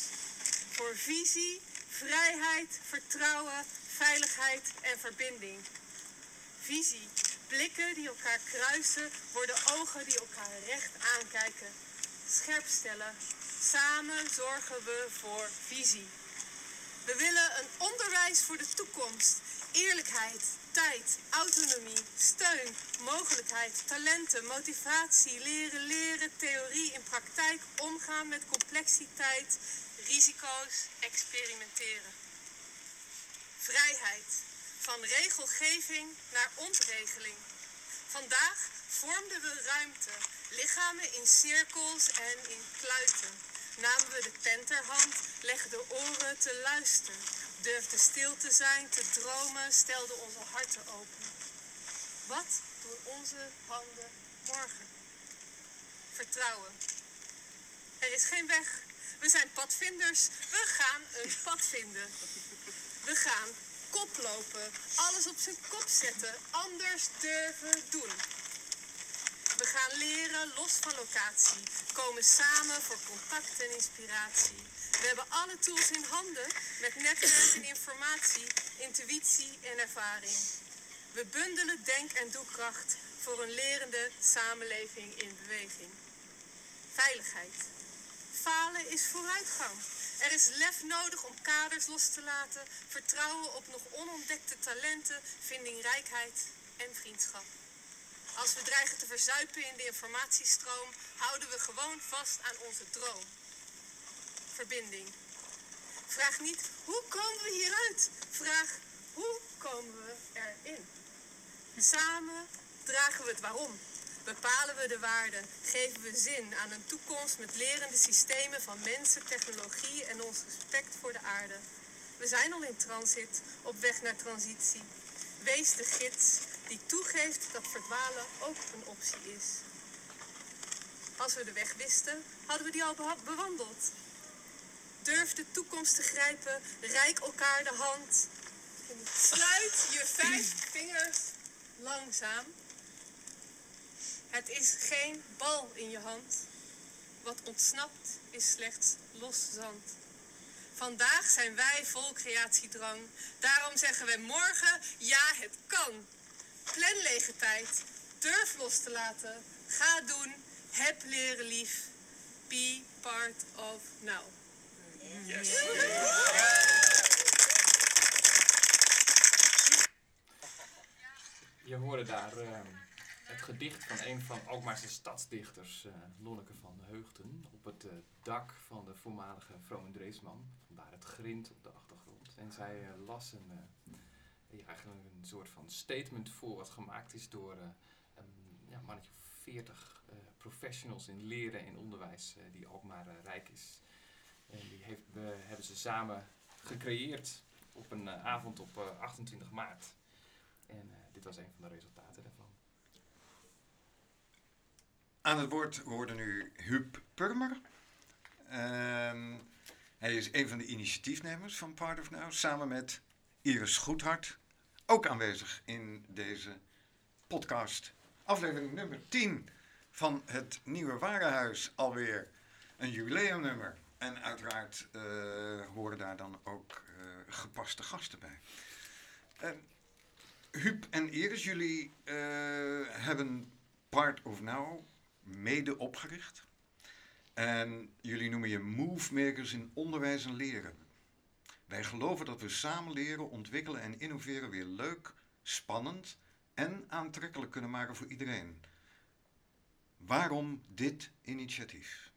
Voor 0.71 0.95
visie, 0.95 1.61
vrijheid, 1.89 2.79
vertrouwen, 2.89 3.65
veiligheid 3.97 4.71
en 4.81 4.99
verbinding. 4.99 5.59
Visie. 6.61 7.07
Blikken 7.47 7.93
die 7.93 8.07
elkaar 8.07 8.39
kruisen 8.51 9.11
worden 9.31 9.55
ogen 9.65 10.05
die 10.05 10.19
elkaar 10.19 10.59
recht 10.65 10.91
aankijken. 11.17 11.71
Scherp 12.29 12.65
stellen. 12.67 13.15
Samen 13.61 14.29
zorgen 14.33 14.83
we 14.83 15.07
voor 15.09 15.49
visie. 15.67 16.07
We 17.05 17.15
willen 17.15 17.59
een 17.59 17.67
onderwijs 17.77 18.41
voor 18.41 18.57
de 18.57 18.69
toekomst. 18.75 19.39
Eerlijkheid, 19.71 20.43
tijd, 20.75 21.17
autonomie, 21.29 22.03
steun, 22.17 22.75
mogelijkheid, 22.99 23.83
talenten, 23.85 24.45
motivatie, 24.45 25.39
leren, 25.39 25.81
leren, 25.81 26.31
theorie 26.37 26.91
in 26.91 27.03
praktijk, 27.03 27.61
omgaan 27.77 28.27
met 28.27 28.45
complexiteit, 28.49 29.57
risico's, 30.05 30.75
experimenteren. 30.99 32.13
Vrijheid, 33.59 34.29
van 34.79 35.03
regelgeving 35.03 36.07
naar 36.33 36.51
ontregeling. 36.55 37.37
Vandaag 38.07 38.57
vormden 38.87 39.41
we 39.41 39.61
ruimte, 39.65 40.11
lichamen 40.49 41.13
in 41.13 41.27
cirkels 41.27 42.09
en 42.09 42.49
in 42.49 42.63
kluiten. 42.81 43.33
Namen 43.77 44.09
we 44.09 44.21
de 44.23 44.31
pen 44.41 44.65
ter 44.65 44.83
hand, 44.85 45.15
legden 45.41 45.69
de 45.69 45.83
oren 45.89 46.37
te 46.37 46.59
luisteren. 46.63 47.44
Durfden 47.61 47.99
stil 47.99 48.37
te 48.37 48.51
zijn, 48.51 48.89
te 48.89 49.03
dromen, 49.13 49.73
stelden 49.73 50.21
onze 50.21 50.39
harten 50.51 50.87
open. 50.87 51.25
Wat 52.25 52.45
doen 52.81 53.13
onze 53.13 53.49
handen 53.67 54.09
morgen? 54.45 54.87
Vertrouwen. 56.13 56.71
Er 57.99 58.13
is 58.13 58.25
geen 58.25 58.47
weg. 58.47 58.81
We 59.19 59.29
zijn 59.29 59.51
padvinders. 59.53 60.27
We 60.51 60.63
gaan 60.65 61.01
een 61.13 61.33
pad 61.43 61.61
vinden. 61.61 62.11
We 63.03 63.15
gaan 63.15 63.49
koplopen. 63.89 64.71
Alles 64.95 65.27
op 65.27 65.37
zijn 65.37 65.57
kop 65.67 65.85
zetten. 65.87 66.35
Anders 66.51 67.03
durven 67.19 67.83
doen. 67.89 68.11
We 69.57 69.65
gaan 69.65 69.97
leren 69.97 70.53
los 70.55 70.71
van 70.71 70.95
locatie. 70.95 71.63
Komen 71.93 72.23
samen 72.23 72.81
voor 72.81 72.97
contact 73.07 73.61
en 73.61 73.71
inspiratie. 73.71 74.74
We 74.99 75.07
hebben 75.07 75.29
alle 75.29 75.59
tools 75.59 75.91
in 75.91 76.03
handen 76.03 76.47
met 76.79 76.95
netwerk 76.95 77.53
en 77.55 77.63
informatie, 77.63 78.47
intuïtie 78.77 79.59
en 79.61 79.79
ervaring. 79.79 80.37
We 81.11 81.25
bundelen 81.25 81.83
denk- 81.83 82.11
en 82.11 82.31
doelkracht 82.31 82.95
voor 83.21 83.43
een 83.43 83.51
lerende 83.51 84.11
samenleving 84.19 85.21
in 85.21 85.37
beweging. 85.41 85.91
Veiligheid. 86.93 87.55
Falen 88.41 88.89
is 88.89 89.05
vooruitgang. 89.11 89.75
Er 90.19 90.31
is 90.31 90.47
lef 90.47 90.83
nodig 90.83 91.23
om 91.23 91.41
kaders 91.41 91.87
los 91.87 92.09
te 92.09 92.21
laten, 92.21 92.67
vertrouwen 92.87 93.53
op 93.53 93.67
nog 93.67 93.81
onontdekte 93.91 94.59
talenten, 94.59 95.21
vindingrijkheid 95.45 96.47
en 96.77 96.95
vriendschap. 96.95 97.45
Als 98.35 98.53
we 98.53 98.61
dreigen 98.61 98.97
te 98.97 99.05
verzuipen 99.05 99.65
in 99.65 99.77
de 99.77 99.85
informatiestroom, 99.85 100.89
houden 101.15 101.49
we 101.49 101.59
gewoon 101.59 102.01
vast 102.01 102.39
aan 102.41 102.57
onze 102.57 102.89
droom. 102.89 103.25
Verbinding. 104.55 105.07
Vraag 106.07 106.39
niet 106.39 106.61
hoe 106.85 107.03
komen 107.09 107.43
we 107.43 107.51
hieruit? 107.51 108.09
Vraag 108.29 108.69
hoe 109.13 109.39
komen 109.57 109.93
we 110.05 110.13
erin? 110.33 110.85
Samen 111.77 112.47
dragen 112.83 113.23
we 113.25 113.31
het 113.31 113.39
waarom. 113.39 113.79
Bepalen 114.23 114.75
we 114.75 114.87
de 114.87 114.99
waarden, 114.99 115.45
geven 115.63 116.01
we 116.01 116.17
zin 116.17 116.55
aan 116.55 116.71
een 116.71 116.85
toekomst 116.85 117.39
met 117.39 117.55
lerende 117.55 117.97
systemen 117.97 118.61
van 118.61 118.79
mensen, 118.83 119.25
technologie 119.25 120.05
en 120.05 120.21
ons 120.21 120.37
respect 120.45 120.95
voor 120.99 121.13
de 121.13 121.21
aarde. 121.21 121.55
We 122.17 122.27
zijn 122.27 122.53
al 122.53 122.63
in 122.63 122.77
transit, 122.77 123.41
op 123.61 123.79
weg 123.79 124.01
naar 124.01 124.15
transitie. 124.15 124.83
Wees 125.43 125.71
de 125.71 125.83
gids 125.83 126.39
die 126.67 126.79
toegeeft 126.85 127.47
dat 127.51 127.67
verdwalen 127.67 128.25
ook 128.39 128.57
een 128.73 128.85
optie 128.85 129.35
is. 129.37 129.45
Als 131.17 131.33
we 131.33 131.43
de 131.43 131.53
weg 131.53 131.73
wisten, 131.73 132.23
hadden 132.45 132.65
we 132.65 132.71
die 132.71 132.83
al 132.83 132.95
bewandeld. 133.23 133.91
Durf 135.05 135.33
de 135.33 135.45
toekomst 135.51 135.95
te 135.95 136.01
grijpen, 136.01 136.61
reik 136.81 137.19
elkaar 137.19 137.63
de 137.63 137.73
hand. 137.73 138.27
Sluit 139.17 139.87
je 139.91 140.05
vijf 140.05 140.53
vingers 140.71 141.19
langzaam. 141.77 142.45
Het 144.29 144.49
is 144.49 144.75
geen 144.79 145.23
bal 145.37 145.71
in 145.73 145.89
je 145.89 145.99
hand. 145.99 146.35
Wat 147.23 147.39
ontsnapt 147.43 148.09
is 148.29 148.51
slechts 148.51 148.95
los 149.11 149.53
zand. 149.53 149.91
Vandaag 150.73 151.29
zijn 151.29 151.55
wij 151.55 151.85
vol 151.85 152.13
creatiedrang. 152.13 152.99
Daarom 153.39 153.77
zeggen 153.77 154.05
wij 154.05 154.17
morgen, 154.17 154.81
ja 154.97 155.31
het 155.35 155.57
kan. 155.67 156.07
Plan 156.63 157.01
lege 157.01 157.35
tijd. 157.35 157.83
Durf 158.19 158.55
los 158.57 158.79
te 158.79 158.91
laten. 158.91 159.43
Ga 159.67 160.01
doen. 160.01 160.33
Heb 160.71 161.01
leren 161.03 161.45
lief. 161.45 161.83
Be 162.47 162.81
part 163.01 163.43
of 163.55 163.81
now. 163.99 164.34
Je 171.63 171.75
hoorde 171.75 172.03
daar 172.03 172.37
eh, 172.37 172.59
het 173.25 173.41
gedicht 173.41 173.85
van 173.85 174.07
een 174.07 174.21
van 174.21 174.39
Alkmaarse 174.47 174.89
stadsdichters, 174.89 175.85
eh 175.85 175.93
Lonneke 176.19 176.53
van 176.61 176.79
Heugten, 176.81 177.45
op 177.53 177.63
het 177.63 177.85
eh, 177.85 177.91
dak 178.23 178.51
van 178.51 178.85
de 178.85 178.95
voormalige 178.95 179.53
Vroom 179.63 179.85
en 179.85 179.91
Dreesman. 179.91 180.45
Vandaar 180.67 180.91
het 180.91 181.03
grind 181.03 181.51
op 181.51 181.63
de 181.63 181.69
achtergrond. 181.69 182.35
En 182.37 182.51
zij 182.51 182.81
eh, 182.81 183.05
las 183.05 183.33
een, 183.33 183.51
ja, 184.49 184.65
eigenlijk 184.65 184.99
een 185.19 185.25
soort 185.25 185.49
van 185.49 185.69
statement 185.69 186.29
voor 186.29 186.55
wat 186.55 186.69
gemaakt 186.69 187.13
is 187.13 187.29
door 187.29 187.57
een 188.15 188.65
ja, 188.69 188.81
mannetje 188.85 189.11
of 189.19 189.25
veertig 189.25 190.03
eh, 190.09 190.15
professionals 190.37 191.07
in 191.07 191.23
leren 191.23 191.65
en 191.65 191.77
onderwijs 191.77 192.35
die 192.51 192.67
Alkmaar 192.67 193.07
rijk 193.23 193.49
is. 193.49 193.81
En 194.55 194.61
die 194.69 194.79
heeft, 194.81 195.01
hebben 195.47 195.65
ze 195.65 195.75
samen 195.75 196.27
gecreëerd 196.63 197.43
op 197.71 197.91
een 197.91 198.07
eh, 198.07 198.25
avond 198.25 198.59
op 198.59 198.77
eh, 198.77 198.99
28 198.99 199.51
maart. 199.51 199.85
En 200.65 200.89
eh, 200.91 201.13
dit 201.13 201.23
was 201.23 201.37
een 201.37 201.51
van 201.59 201.69
de 201.69 201.75
resultaten 201.75 202.23
daarvan. 202.23 202.45
Aan 205.21 205.39
het 205.39 205.51
woord 205.51 205.77
hoorde 205.77 206.13
nu 206.13 206.51
Huub 206.55 207.01
Purmer. 207.13 207.59
Ehm, 208.49 209.37
hij 209.97 210.15
is 210.15 210.29
een 210.31 210.47
van 210.47 210.57
de 210.57 210.65
initiatiefnemers 210.65 211.57
van 211.57 211.73
Part 211.73 211.99
of 211.99 212.11
Now, 212.11 212.31
samen 212.31 212.67
met 212.67 213.01
Iris 213.41 213.77
Goedhart, 213.77 214.37
ook 214.85 215.07
aanwezig 215.07 215.61
in 215.65 216.05
deze 216.07 216.57
podcast. 217.27 217.93
Aflevering 218.23 218.73
nummer 218.73 219.05
10 219.07 219.49
van 219.91 220.21
het 220.25 220.59
Nieuwe 220.63 220.97
Warenhuis, 220.97 221.71
alweer 221.75 222.27
een 222.77 222.91
jubileumnummer. 222.91 223.77
En 224.05 224.23
uiteraard 224.23 224.87
eh, 224.91 225.01
horen 225.73 225.97
daar 225.97 226.17
dan 226.17 226.39
ook 226.43 226.83
eh, 226.97 227.33
gepaste 227.33 227.83
gasten 227.83 228.19
bij. 228.19 228.39
Huub 230.51 230.87
en 230.89 231.11
Iris, 231.11 231.43
jullie 231.43 231.93
eh, 232.03 232.15
hebben 232.89 233.51
Part 233.89 234.21
of 234.21 234.41
Now 234.41 234.83
mede 235.23 235.77
opgericht. 235.77 236.45
En 237.33 237.93
jullie 238.01 238.29
noemen 238.29 238.49
je 238.49 238.59
Movemakers 238.59 239.53
in 239.53 239.71
onderwijs 239.73 240.25
en 240.25 240.35
leren. 240.35 240.77
Wij 241.65 241.83
geloven 241.83 242.25
dat 242.25 242.41
we 242.41 242.49
samen 242.49 242.93
leren, 242.93 243.29
ontwikkelen 243.29 243.81
en 243.81 243.99
innoveren 243.99 244.49
weer 244.49 244.65
leuk, 244.65 245.13
spannend 245.43 246.17
en 246.53 246.85
aantrekkelijk 246.87 247.51
kunnen 247.51 247.69
maken 247.69 247.95
voor 247.95 248.07
iedereen. 248.07 248.61
Waarom 249.97 250.61
dit 250.67 251.11
initiatief? 251.23 252.11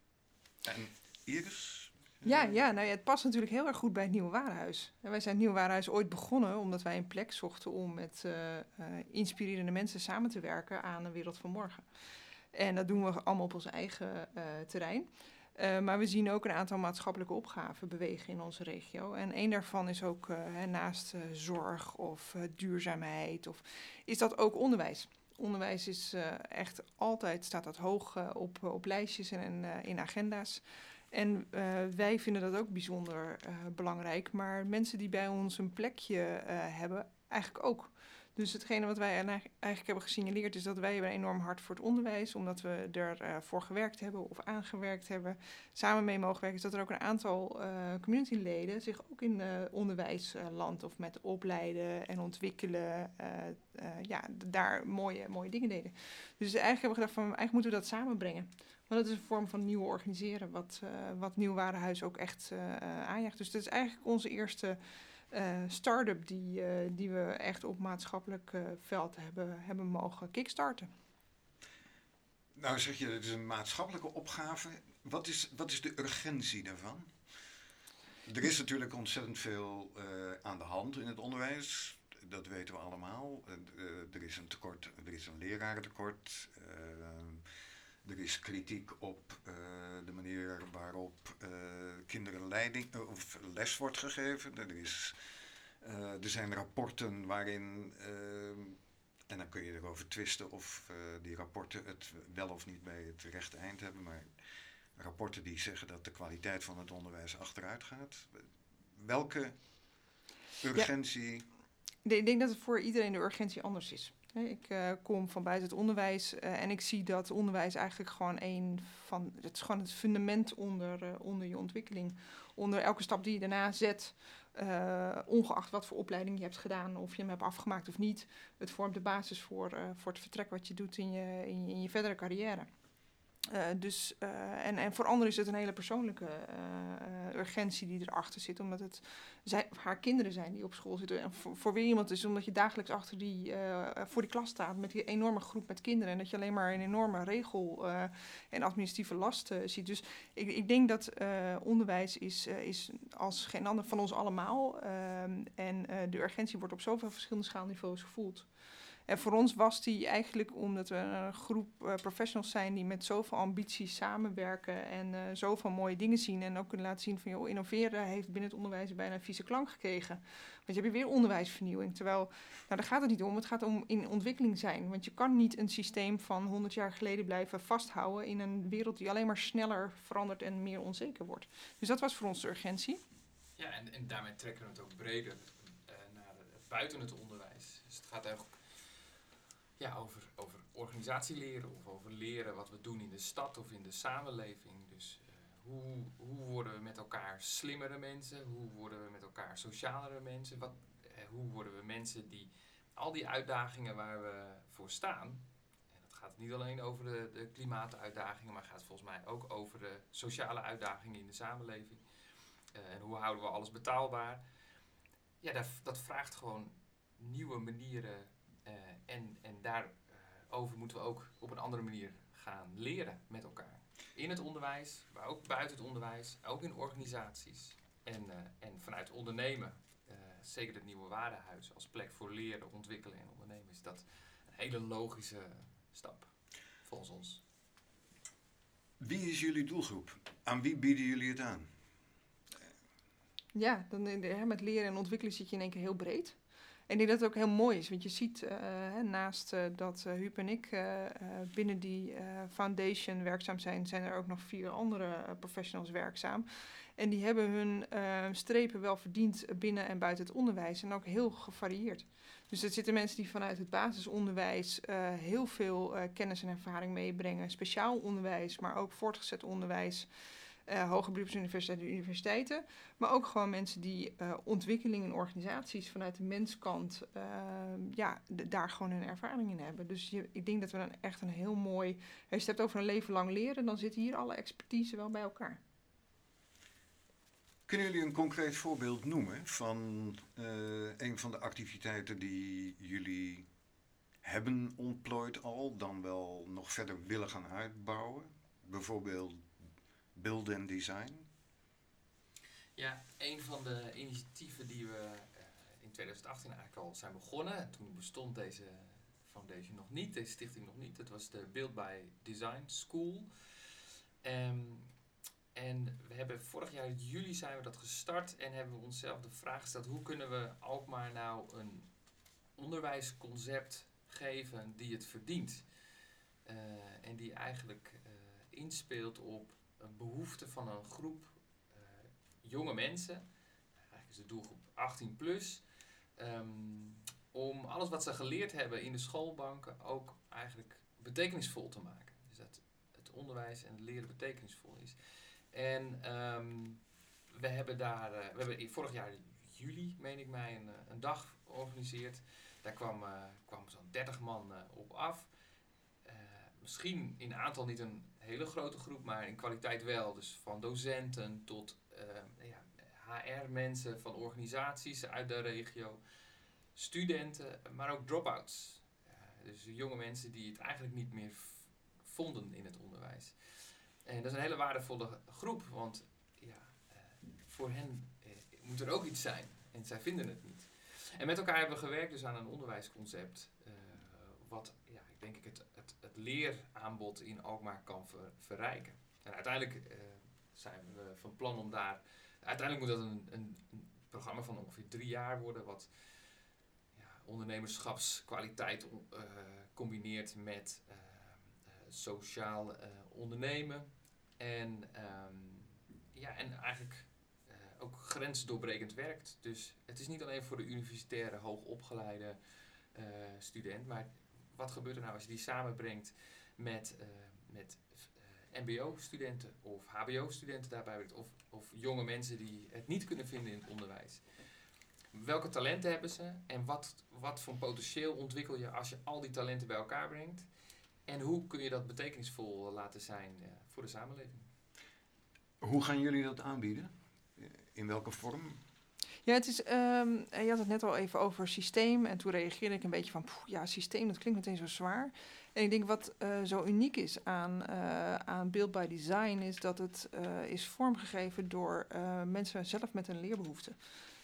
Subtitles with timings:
[0.62, 0.88] En
[1.28, 1.92] Iris?
[2.24, 4.92] Ja, ja, nou ja, het past natuurlijk heel erg goed bij het Nieuwe Warenhuis.
[5.00, 8.22] En wij zijn het Nieuwe Warenhuis ooit begonnen omdat wij een plek zochten om met
[8.26, 8.62] uh, uh,
[9.10, 11.84] inspirerende mensen samen te werken aan een wereld van morgen.
[12.50, 15.08] En dat doen we allemaal op ons eigen uh, terrein.
[15.84, 19.12] maar we zien ook een aantal maatschappelijke opgaven bewegen in onze regio.
[19.12, 20.28] En een daarvan is ook
[20.68, 23.62] naast zorg of duurzaamheid, of,
[24.04, 25.08] is dat ook onderwijs.
[25.36, 26.14] Onderwijs is
[26.48, 30.62] echt altijd, staat dat hoog op, op lijstjes en in agenda's.
[31.08, 31.62] En uh,
[31.96, 34.32] wij vinden dat ook bijzonder uh, belangrijk.
[34.32, 37.90] Maar mensen die bij ons een plekje uh, hebben, eigenlijk ook.
[38.34, 41.84] Dus hetgene wat wij eigenlijk hebben gesignaleerd is dat wij hebben enorm hart voor het
[41.84, 45.38] onderwijs, omdat we ervoor gewerkt hebben of aangewerkt hebben,
[45.72, 47.60] samen mee mogen werken, is dat er ook een aantal
[48.00, 53.14] communityleden zich ook in onderwijsland of met opleiden en ontwikkelen,
[54.02, 55.92] ja, daar mooie, mooie dingen deden.
[56.36, 58.50] Dus eigenlijk hebben we gedacht van eigenlijk moeten we dat samenbrengen.
[58.88, 62.50] Maar dat is een vorm van nieuw organiseren, wat, uh, wat Nieuw Warenhuis ook echt
[62.52, 62.76] uh,
[63.06, 63.38] aanjaagt.
[63.38, 64.78] Dus dat is eigenlijk onze eerste
[65.32, 66.62] uh, start-up die,
[66.94, 70.90] die we echt op maatschappelijk veld hebben, hebben mogen kickstarten.
[72.52, 74.68] Nou zeg je, het is een maatschappelijke opgave.
[75.02, 77.04] Wat is, wat is de urgentie daarvan?
[78.34, 79.92] Er is natuurlijk ontzettend veel
[80.42, 81.98] aan de hand in het onderwijs.
[82.24, 83.44] Dat weten we allemaal.
[84.12, 86.48] er is een tekort, er is een lerarentekort.
[88.08, 89.54] Er is kritiek op uh,
[90.04, 91.48] de manier waarop uh,
[92.06, 94.58] kinderen leiding, uh, of les wordt gegeven.
[94.58, 95.14] Er, is,
[96.20, 97.94] er zijn rapporten waarin,
[99.26, 100.90] en dan kun je erover twisten of
[101.22, 104.24] die rapporten het wel of niet bij het rechte eind hebben, maar
[104.96, 108.16] rapporten die zeggen dat de kwaliteit van het onderwijs achteruit gaat.
[109.04, 109.52] Welke
[110.62, 111.42] urgentie.
[112.02, 112.14] Ja.
[112.16, 114.12] Ik denk dat het voor iedereen de urgentie anders is.
[114.44, 118.36] Ik uh, kom van buiten het onderwijs uh, en ik zie dat onderwijs eigenlijk gewoon
[118.40, 119.32] een van.
[119.40, 122.16] Het is gewoon het fundament onder, uh, onder je ontwikkeling.
[122.54, 124.14] Onder elke stap die je daarna zet,
[125.26, 128.26] ongeacht wat voor opleiding je hebt gedaan, of je hem hebt afgemaakt of niet.
[128.56, 131.88] Het vormt de basis voor, voor het vertrek wat je doet in je, in je
[131.88, 132.66] verdere carrière.
[133.52, 138.00] Uh, dus, uh, en, en voor anderen is het een hele persoonlijke uh, urgentie die
[138.00, 139.00] erachter zit, omdat het
[139.42, 141.20] zij, haar kinderen zijn die op school zitten.
[141.20, 143.54] En voor, voor weer iemand is omdat je dagelijks achter die,
[144.06, 146.74] voor die klas staat met die enorme groep met kinderen en dat je alleen maar
[146.74, 147.88] een enorme regel
[148.50, 149.86] en administratieve last ziet.
[149.86, 150.02] Dus
[150.32, 151.10] ik, ik denk dat
[151.62, 154.80] onderwijs is, is als geen ander van ons allemaal.
[154.80, 158.46] Ehm, en de urgentie wordt op zoveel verschillende schaalniveaus gevoeld.
[159.08, 163.04] En voor ons was die eigenlijk omdat we een groep uh, professionals zijn die met
[163.04, 166.42] zoveel ambities samenwerken en uh, zoveel mooie dingen zien.
[166.42, 169.42] En ook kunnen laten zien van joh, innoveren heeft binnen het onderwijs bijna een vieze
[169.42, 170.22] klank gekregen.
[170.64, 171.94] Want je hebt weer onderwijsvernieuwing.
[171.94, 173.36] Terwijl, nou daar gaat het niet om.
[173.36, 174.88] Het gaat om in ontwikkeling zijn.
[174.88, 178.98] Want je kan niet een systeem van 100 jaar geleden blijven vasthouden in een wereld
[178.98, 181.48] die alleen maar sneller verandert en meer onzeker wordt.
[181.78, 183.04] Dus dat was voor ons de urgentie.
[183.54, 185.36] Ja, en, en daarmee trekken we het ook breder
[185.90, 186.34] uh, naar
[186.68, 187.82] buiten het onderwijs.
[187.86, 188.57] Dus het gaat eigenlijk
[189.78, 193.82] ja, over, over organisatieleren of over leren wat we doen in de stad of in
[193.82, 194.88] de samenleving.
[194.88, 198.44] Dus uh, hoe, hoe worden we met elkaar slimmere mensen?
[198.44, 200.58] Hoe worden we met elkaar socialere mensen?
[200.58, 202.50] Wat, uh, hoe worden we mensen die
[202.94, 205.26] al die uitdagingen waar we voor staan.
[205.90, 209.78] En dat gaat niet alleen over de, de klimaatuitdagingen, maar gaat volgens mij ook over
[209.78, 212.00] de sociale uitdagingen in de samenleving.
[212.76, 214.44] Uh, en hoe houden we alles betaalbaar?
[215.40, 216.72] Ja, dat, dat vraagt gewoon
[217.16, 218.28] nieuwe manieren
[219.08, 223.80] en, en daarover moeten we ook op een andere manier gaan leren met elkaar.
[224.14, 227.76] In het onderwijs, maar ook buiten het onderwijs, ook in organisaties.
[228.02, 229.74] En, uh, en vanuit ondernemen,
[230.42, 234.04] zeker het nieuwe waardehuis als plek voor leren, ontwikkelen en ondernemen, is dat
[234.46, 235.46] een hele logische
[235.92, 236.26] stap
[236.82, 237.42] volgens ons.
[238.96, 240.16] Wie is jullie doelgroep?
[240.42, 241.68] Aan wie bieden jullie het aan?
[243.52, 244.02] Ja, dan,
[244.46, 246.36] met leren en ontwikkelen zit je in één keer heel breed.
[246.88, 249.60] En ik denk dat het ook heel mooi is, want je ziet uh, naast uh,
[249.76, 250.82] dat uh, Huub en ik
[251.54, 252.14] binnen die
[252.50, 256.44] foundation werkzaam zijn, zijn er ook nog vier andere professionals werkzaam.
[256.94, 257.84] En die hebben hun
[258.36, 262.06] strepen wel verdiend binnen en buiten het onderwijs en ook heel gevarieerd.
[262.46, 264.80] Dus er zitten mensen die vanuit het basisonderwijs
[265.18, 270.06] heel veel kennis en ervaring meebrengen, speciaal onderwijs, maar ook voortgezet onderwijs.
[270.70, 272.64] Uh, hoger beroepsuniversiteiten, universiteiten.
[272.96, 277.22] Maar ook gewoon mensen die uh, ontwikkeling in organisaties vanuit de menskant, uh,
[277.90, 279.86] ja, daar gewoon een ervaring in hebben.
[279.86, 282.60] Dus je, ik denk dat we dan echt een heel mooi, als je het hebt
[282.60, 285.60] over een leven lang leren, dan zitten hier alle expertise wel bij elkaar.
[287.66, 289.78] Kunnen jullie een concreet voorbeeld noemen van
[290.96, 293.46] een van de activiteiten die jullie
[294.20, 298.24] hebben ontplooid al, dan wel nog verder willen gaan uitbouwen?
[298.60, 299.34] Bijvoorbeeld
[300.22, 301.26] build and design?
[302.74, 305.42] Ja, een van de initiatieven die we uh,
[305.80, 307.70] in 2018 eigenlijk al zijn begonnen.
[307.70, 308.68] Toen bestond deze
[309.30, 310.96] foundation nog niet, deze stichting nog niet.
[310.96, 313.28] Dat was de Build by Design School.
[314.22, 314.86] Um,
[315.52, 319.30] en we hebben vorig jaar juli zijn we dat gestart en hebben we onszelf de
[319.30, 321.90] vraag gesteld: hoe kunnen we ook maar nou een
[322.54, 325.64] onderwijsconcept geven die het verdient?
[326.44, 326.54] Uh,
[327.00, 328.10] en die eigenlijk uh,
[328.50, 331.24] inspeelt op een behoefte van een groep
[331.76, 331.80] uh,
[332.40, 333.28] jonge mensen,
[333.74, 335.62] eigenlijk is de doelgroep 18 plus,
[336.16, 336.96] um,
[337.30, 342.14] om alles wat ze geleerd hebben in de schoolbanken ook eigenlijk betekenisvol te maken.
[342.28, 342.62] Dus dat
[342.96, 344.96] het onderwijs en het leren betekenisvol is.
[345.50, 346.80] En um,
[347.30, 349.12] we hebben daar, uh, we hebben vorig jaar
[349.50, 352.22] juli, meen ik mij, een, een dag georganiseerd.
[352.62, 353.04] Daar kwam,
[353.44, 355.26] kwam zo'n 30 man op af.
[356.60, 360.14] misschien in aantal niet een hele grote groep, maar in kwaliteit wel.
[360.14, 362.62] Dus van docenten tot uh, ja,
[363.06, 366.00] HR-mensen van organisaties uit de regio,
[366.72, 368.82] studenten, maar ook drop-outs.
[369.06, 371.30] Uh, dus jonge mensen die het eigenlijk niet meer
[372.02, 373.34] vonden in het onderwijs.
[374.02, 376.96] En dat is een hele waardevolle groep, want ja, uh,
[377.46, 378.08] voor hen
[378.62, 380.68] moet er ook iets zijn en zij vinden het niet.
[381.18, 383.50] En met elkaar hebben we gewerkt dus aan een onderwijsconcept,
[384.48, 385.64] wat ja, ik denk ik het
[386.18, 388.92] leeraanbod in Alkmaar kan ver, verrijken.
[389.22, 389.96] En uiteindelijk uh,
[390.52, 392.02] zijn we van plan om daar.
[392.40, 393.56] Uiteindelijk moet dat een, een,
[394.08, 395.90] programma van ongeveer drie jaar worden, wat
[396.96, 399.20] ja, ondernemerschapskwaliteit uh,
[399.74, 400.94] combineert met uh,
[401.88, 402.76] sociaal
[403.08, 403.92] ondernemen.
[404.36, 404.82] En,
[405.26, 405.66] um,
[406.12, 407.06] ja, en eigenlijk
[407.78, 409.38] ook grensdoorbrekend werkt.
[409.40, 412.36] Dus het is niet alleen voor de universitaire hoogopgeleide
[413.38, 414.10] student, maar
[414.58, 416.12] wat gebeurt er nou als je die samenbrengt
[416.54, 417.06] met, uh,
[417.46, 417.78] met
[418.52, 423.58] uh, MBO-studenten of HBO-studenten daarbij, of, of jonge mensen die het niet kunnen vinden in
[423.58, 424.22] het onderwijs?
[425.10, 429.30] Welke talenten hebben ze en wat, wat voor potentieel ontwikkel je als je al die
[429.30, 430.46] talenten bij elkaar brengt?
[431.04, 433.32] En hoe kun je dat betekenisvol laten zijn
[433.66, 434.42] voor de samenleving?
[435.58, 436.90] Hoe gaan jullie dat aanbieden?
[437.72, 438.58] In welke vorm?
[439.28, 442.06] Ja, het is, um, je had het net al even over systeem.
[442.06, 445.10] En toen reageerde ik een beetje van, poeh, ja, systeem, dat klinkt meteen zo zwaar.
[445.52, 449.60] En ik denk wat uh, zo uniek is aan, uh, aan Build by Design, is
[449.60, 451.86] dat het uh, is vormgegeven door
[452.26, 453.72] mensen zelf met een leerbehoefte.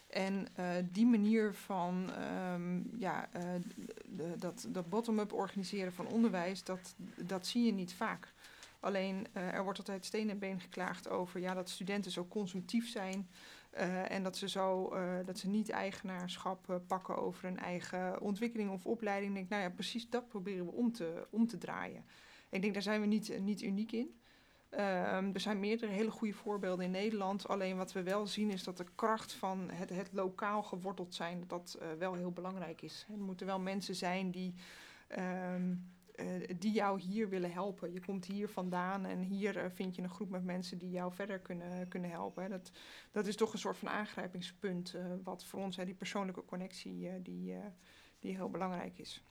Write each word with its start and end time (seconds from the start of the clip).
En 0.09 0.47
die 0.91 1.07
manier 1.07 1.55
van 1.55 2.11
um, 2.53 2.91
ja, 2.97 3.29
de, 4.05 4.35
dat, 4.39 4.67
dat 4.69 4.89
bottom-up 4.89 5.33
organiseren 5.33 5.93
van 5.93 6.07
onderwijs, 6.07 6.65
dat, 6.65 6.95
dat 7.17 7.47
zie 7.47 7.65
je 7.65 7.73
niet 7.73 7.95
vaak. 7.95 8.33
Alleen 8.81 9.27
er 9.33 9.63
wordt 9.63 9.79
altijd 9.79 10.05
steen 10.05 10.31
en 10.31 10.39
been 10.39 10.61
geklaagd 10.61 11.09
over 11.09 11.41
ja, 11.41 11.55
dat 11.55 11.71
studenten 11.71 12.11
zo 12.11 12.27
consumptief 12.29 12.91
zijn. 12.91 13.29
Uh, 13.77 14.11
en 14.11 14.23
dat 14.23 14.37
ze, 14.37 14.49
zo, 14.49 14.95
uh, 14.95 15.15
dat 15.25 15.39
ze 15.39 15.49
niet 15.49 15.71
eigenaarschap 15.71 16.69
uh, 16.71 16.77
pakken 16.87 17.17
over 17.17 17.45
hun 17.45 17.59
eigen 17.59 18.21
ontwikkeling 18.21 18.71
of 18.71 18.87
opleiding. 18.87 19.31
Ik 19.31 19.37
denk, 19.37 19.49
nou 19.49 19.63
ja, 19.63 19.71
precies 19.71 20.11
dat 20.11 20.29
proberen 20.29 20.67
we 20.67 20.73
om 20.73 20.93
te, 20.93 21.27
om 21.31 21.47
te 21.47 21.59
draaien. 21.59 22.05
Ik 22.49 22.61
denk, 22.63 22.73
daar 22.73 22.83
zijn 22.83 23.01
we 23.01 23.07
niet, 23.07 23.41
niet 23.41 23.63
uniek 23.63 23.93
in. 23.93 24.21
er 24.71 25.41
zijn 25.41 25.61
meerdere 25.61 25.93
hele 25.93 26.11
goede 26.11 26.35
voorbeelden 26.35 26.85
in 26.85 26.91
Nederland. 26.91 27.49
Alleen 27.49 27.77
wat 27.77 27.93
we 27.93 28.03
wel 28.03 28.27
zien 28.27 28.51
is 28.51 28.65
dat 28.65 28.77
de 28.77 28.87
kracht 28.95 29.33
van 29.33 29.71
het, 29.73 29.91
het 29.91 30.13
lokaal 30.13 30.63
geworteld 30.63 31.15
zijn, 31.15 31.39
dat 31.41 31.49
dat 31.49 31.79
wel 31.99 32.15
heel 32.15 32.33
belangrijk 32.33 32.83
is. 32.83 33.07
Er 33.11 33.19
moeten 33.19 33.47
wel 33.47 33.61
mensen 33.61 33.95
zijn 33.95 34.31
die 34.31 34.55
um, 35.55 35.93
uh, 36.17 36.49
die 36.59 36.73
jou 36.73 37.01
hier 37.01 37.29
willen 37.29 37.53
helpen. 37.53 37.93
Je 37.93 38.01
komt 38.01 38.25
hier 38.25 38.49
vandaan 38.49 39.05
en 39.05 39.19
hier 39.19 39.65
uh, 39.65 39.71
vind 39.71 39.97
je 39.97 40.03
een 40.03 40.11
groep 40.11 40.31
met 40.31 40.45
mensen 40.45 40.79
die 40.79 40.91
jou 40.91 41.13
verder 41.13 41.39
kunnen, 41.39 41.89
kunnen 41.89 42.11
helpen. 42.11 42.51
Dat, 42.51 42.71
dat 43.11 43.27
is 43.27 43.37
toch 43.37 43.53
een 43.53 43.59
soort 43.59 43.77
van 43.77 43.89
aangrijpingspunt, 43.89 44.95
uh, 44.95 45.15
wat 45.23 45.45
voor 45.45 45.61
ons, 45.61 45.77
hè, 45.77 45.85
die 45.85 45.95
persoonlijke 45.95 46.45
connectie, 46.45 47.23
die, 47.23 47.57
die 48.19 48.35
heel 48.35 48.51
belangrijk 48.51 48.99
is. 48.99 49.25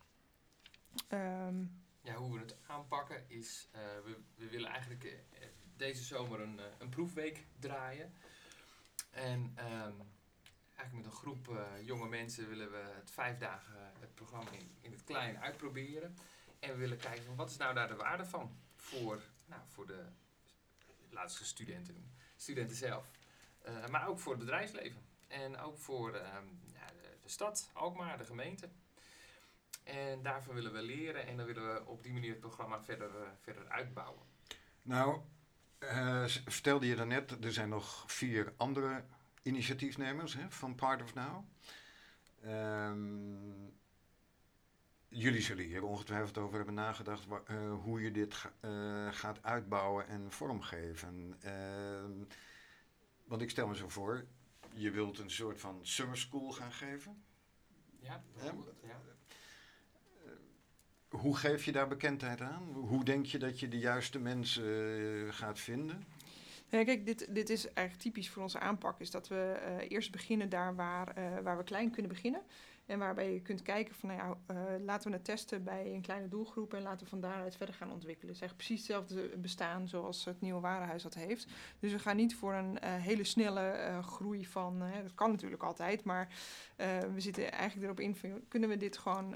Um, 1.10 1.82
ja, 2.02 2.16
hoe 2.16 2.34
we 2.34 2.40
het 2.40 2.58
aanpakken 2.68 3.30
is, 3.30 3.70
we, 4.04 4.18
we 4.36 4.50
willen 4.50 4.70
eigenlijk 4.70 5.24
deze 5.78 6.04
zomer 6.04 6.42
een, 6.42 6.60
een 6.80 6.90
proefweek 6.90 7.46
draaien. 7.60 8.14
En 9.12 9.40
um, 9.40 10.12
eigenlijk 10.76 10.94
met 10.94 11.06
een 11.06 11.12
groep 11.12 11.68
jonge 11.84 12.08
mensen 12.08 12.50
willen 12.50 12.72
we 12.72 12.92
het 12.96 13.12
vijf 13.12 13.38
dagen 13.38 13.92
het 14.00 14.16
programma 14.16 14.52
in, 14.52 14.72
in 14.82 14.92
het 14.92 15.04
klein 15.04 15.38
uitproberen. 15.40 16.16
En 16.64 16.70
we 16.70 16.76
willen 16.76 16.98
kijken 16.98 17.24
van 17.24 17.36
wat 17.36 17.50
is 17.50 17.58
nou 17.58 17.74
daar 17.74 17.88
de 17.88 17.96
waarde 17.96 18.26
van 18.26 18.58
voor, 18.76 19.22
nou, 19.46 19.62
voor 19.68 19.88
de 19.88 20.04
laatste 21.10 21.46
studenten, 21.46 22.12
studenten 22.36 22.76
zelf. 22.76 23.06
Uh, 23.68 23.88
maar 23.88 24.08
ook 24.08 24.20
voor 24.20 24.32
het 24.32 24.42
bedrijfsleven. 24.42 25.02
En 25.28 25.58
ook 25.58 25.78
voor 25.78 26.16
uh, 26.16 26.22
ja, 26.74 26.88
de, 27.22 27.30
stad, 27.30 27.70
Alkmaar, 27.74 28.18
de 28.18 28.24
gemeente. 28.24 28.70
En 29.84 30.22
daarvan 30.22 30.56
willen 30.56 30.74
we 30.74 30.82
leren 30.82 31.28
en 31.28 31.38
dan 31.38 31.46
willen 31.46 31.74
we 31.74 31.86
op 31.86 32.04
die 32.04 32.14
manier 32.14 32.32
het 32.32 32.40
programma 32.40 32.82
verder, 32.82 33.10
uh, 33.10 33.28
verder 33.42 33.68
uitbouwen. 33.68 34.24
Nou, 34.82 35.22
vertelde 36.46 36.88
je 36.88 36.96
daarnet, 36.96 37.44
er 37.44 37.54
zijn 37.54 37.70
nog 37.70 38.04
vier 38.12 38.54
andere 38.58 39.04
initiatiefnemers 39.42 40.34
hè, 40.34 40.52
van 40.52 40.76
Part 40.76 41.02
of 41.02 41.14
Now. 41.14 41.46
Um, 42.46 43.73
jullie 45.14 45.42
zullen 45.42 45.66
hier 45.66 45.84
ongetwijfeld 45.84 46.38
over 46.38 46.56
hebben 46.56 46.74
nagedacht 46.74 47.26
uh, 47.28 47.74
hoe 47.82 48.02
je 48.02 48.12
dit 48.12 48.34
ga, 48.34 48.54
uh, 48.62 49.14
gaat 49.14 49.44
uitbouwen 49.44 50.08
en 50.08 50.32
vormgeven. 50.32 51.36
Uh, 51.46 52.26
want 53.26 53.42
ik 53.42 53.50
stel 53.50 53.68
me 53.68 53.76
zo 53.76 53.90
voor, 53.90 54.26
je 54.74 54.92
wilt 54.92 55.20
een 55.20 55.32
soort 55.32 55.60
van 55.60 55.80
summer 55.82 56.18
school 56.18 56.52
gaan 56.52 56.72
geven. 56.72 57.24
Ja, 58.00 58.24
bijvoorbeeld. 58.34 58.76
Ja. 58.84 59.02
hoe 61.10 61.36
geef 61.36 61.66
je 61.66 61.72
daar 61.72 61.88
bekendheid 61.88 62.42
aan? 62.42 62.64
Hoe 62.74 63.04
denk 63.04 63.26
je 63.26 63.38
dat 63.38 63.60
je 63.60 63.68
de 63.68 63.80
juiste 63.80 64.20
mensen 64.20 65.34
gaat 65.34 65.60
vinden? 65.60 66.06
Ja, 66.74 66.84
kijk, 66.84 67.06
dit, 67.06 67.28
dit 67.30 67.50
is 67.50 67.66
eigenlijk 67.66 67.98
typisch 67.98 68.30
voor 68.30 68.42
onze 68.42 68.60
aanpak. 68.60 69.00
Is 69.00 69.12
dat 69.12 69.28
we 69.28 69.36
eh, 69.36 69.92
eerst 69.92 70.12
beginnen 70.12 70.50
daar 70.50 70.76
waar, 70.76 71.08
eh, 71.08 71.40
waar 71.44 71.58
we 71.58 71.64
klein 71.64 71.92
kunnen 71.92 72.12
beginnen. 72.12 72.42
En 72.86 73.00
waarbij 73.00 73.34
je 73.34 73.42
kunt 73.42 73.62
kijken 73.62 73.96
van, 73.96 74.10
nou 74.10 74.22
ja, 74.22 74.38
eh, 74.46 74.84
laten 74.86 75.10
we 75.10 75.16
het 75.16 75.26
testen 75.26 75.64
bij 75.64 75.94
een 75.94 76.02
kleine 76.02 76.28
doelgroep 76.28 76.74
en 76.74 76.82
laten 76.82 77.04
we 77.04 77.10
van 77.10 77.22
daaruit 77.22 77.56
verder 77.56 77.76
gaan 77.76 77.92
ontwikkelen. 77.92 78.34
Het 78.34 78.44
is 78.44 78.50
eigenlijk 78.50 78.68
precies 78.68 78.88
hetzelfde 78.88 79.38
bestaan 79.38 79.88
zoals 79.88 80.26
het 80.26 80.42
nieuwe 80.42 80.60
warenhuis 80.60 81.04
dat 81.04 81.14
heeft. 81.14 81.48
Dus 81.80 81.92
we 81.92 82.00
gaan 82.00 82.16
niet 82.16 82.36
voor 82.36 82.54
een 82.54 82.80
eh, 82.80 82.94
hele 82.94 83.24
snelle 83.24 83.62
eh, 83.62 84.04
groei 84.04 84.46
van, 84.46 84.80
dat 85.04 85.14
kan 85.14 85.32
natuurlijk 85.32 85.64
altijd, 85.64 86.04
maar 86.04 86.28
we 87.14 87.20
zitten 87.20 87.52
eigenlijk 87.52 87.84
erop 87.84 88.00
in, 88.00 88.44
kunnen 88.48 88.70
we 88.70 88.78
dit 88.78 88.98
gewoon, 88.98 89.36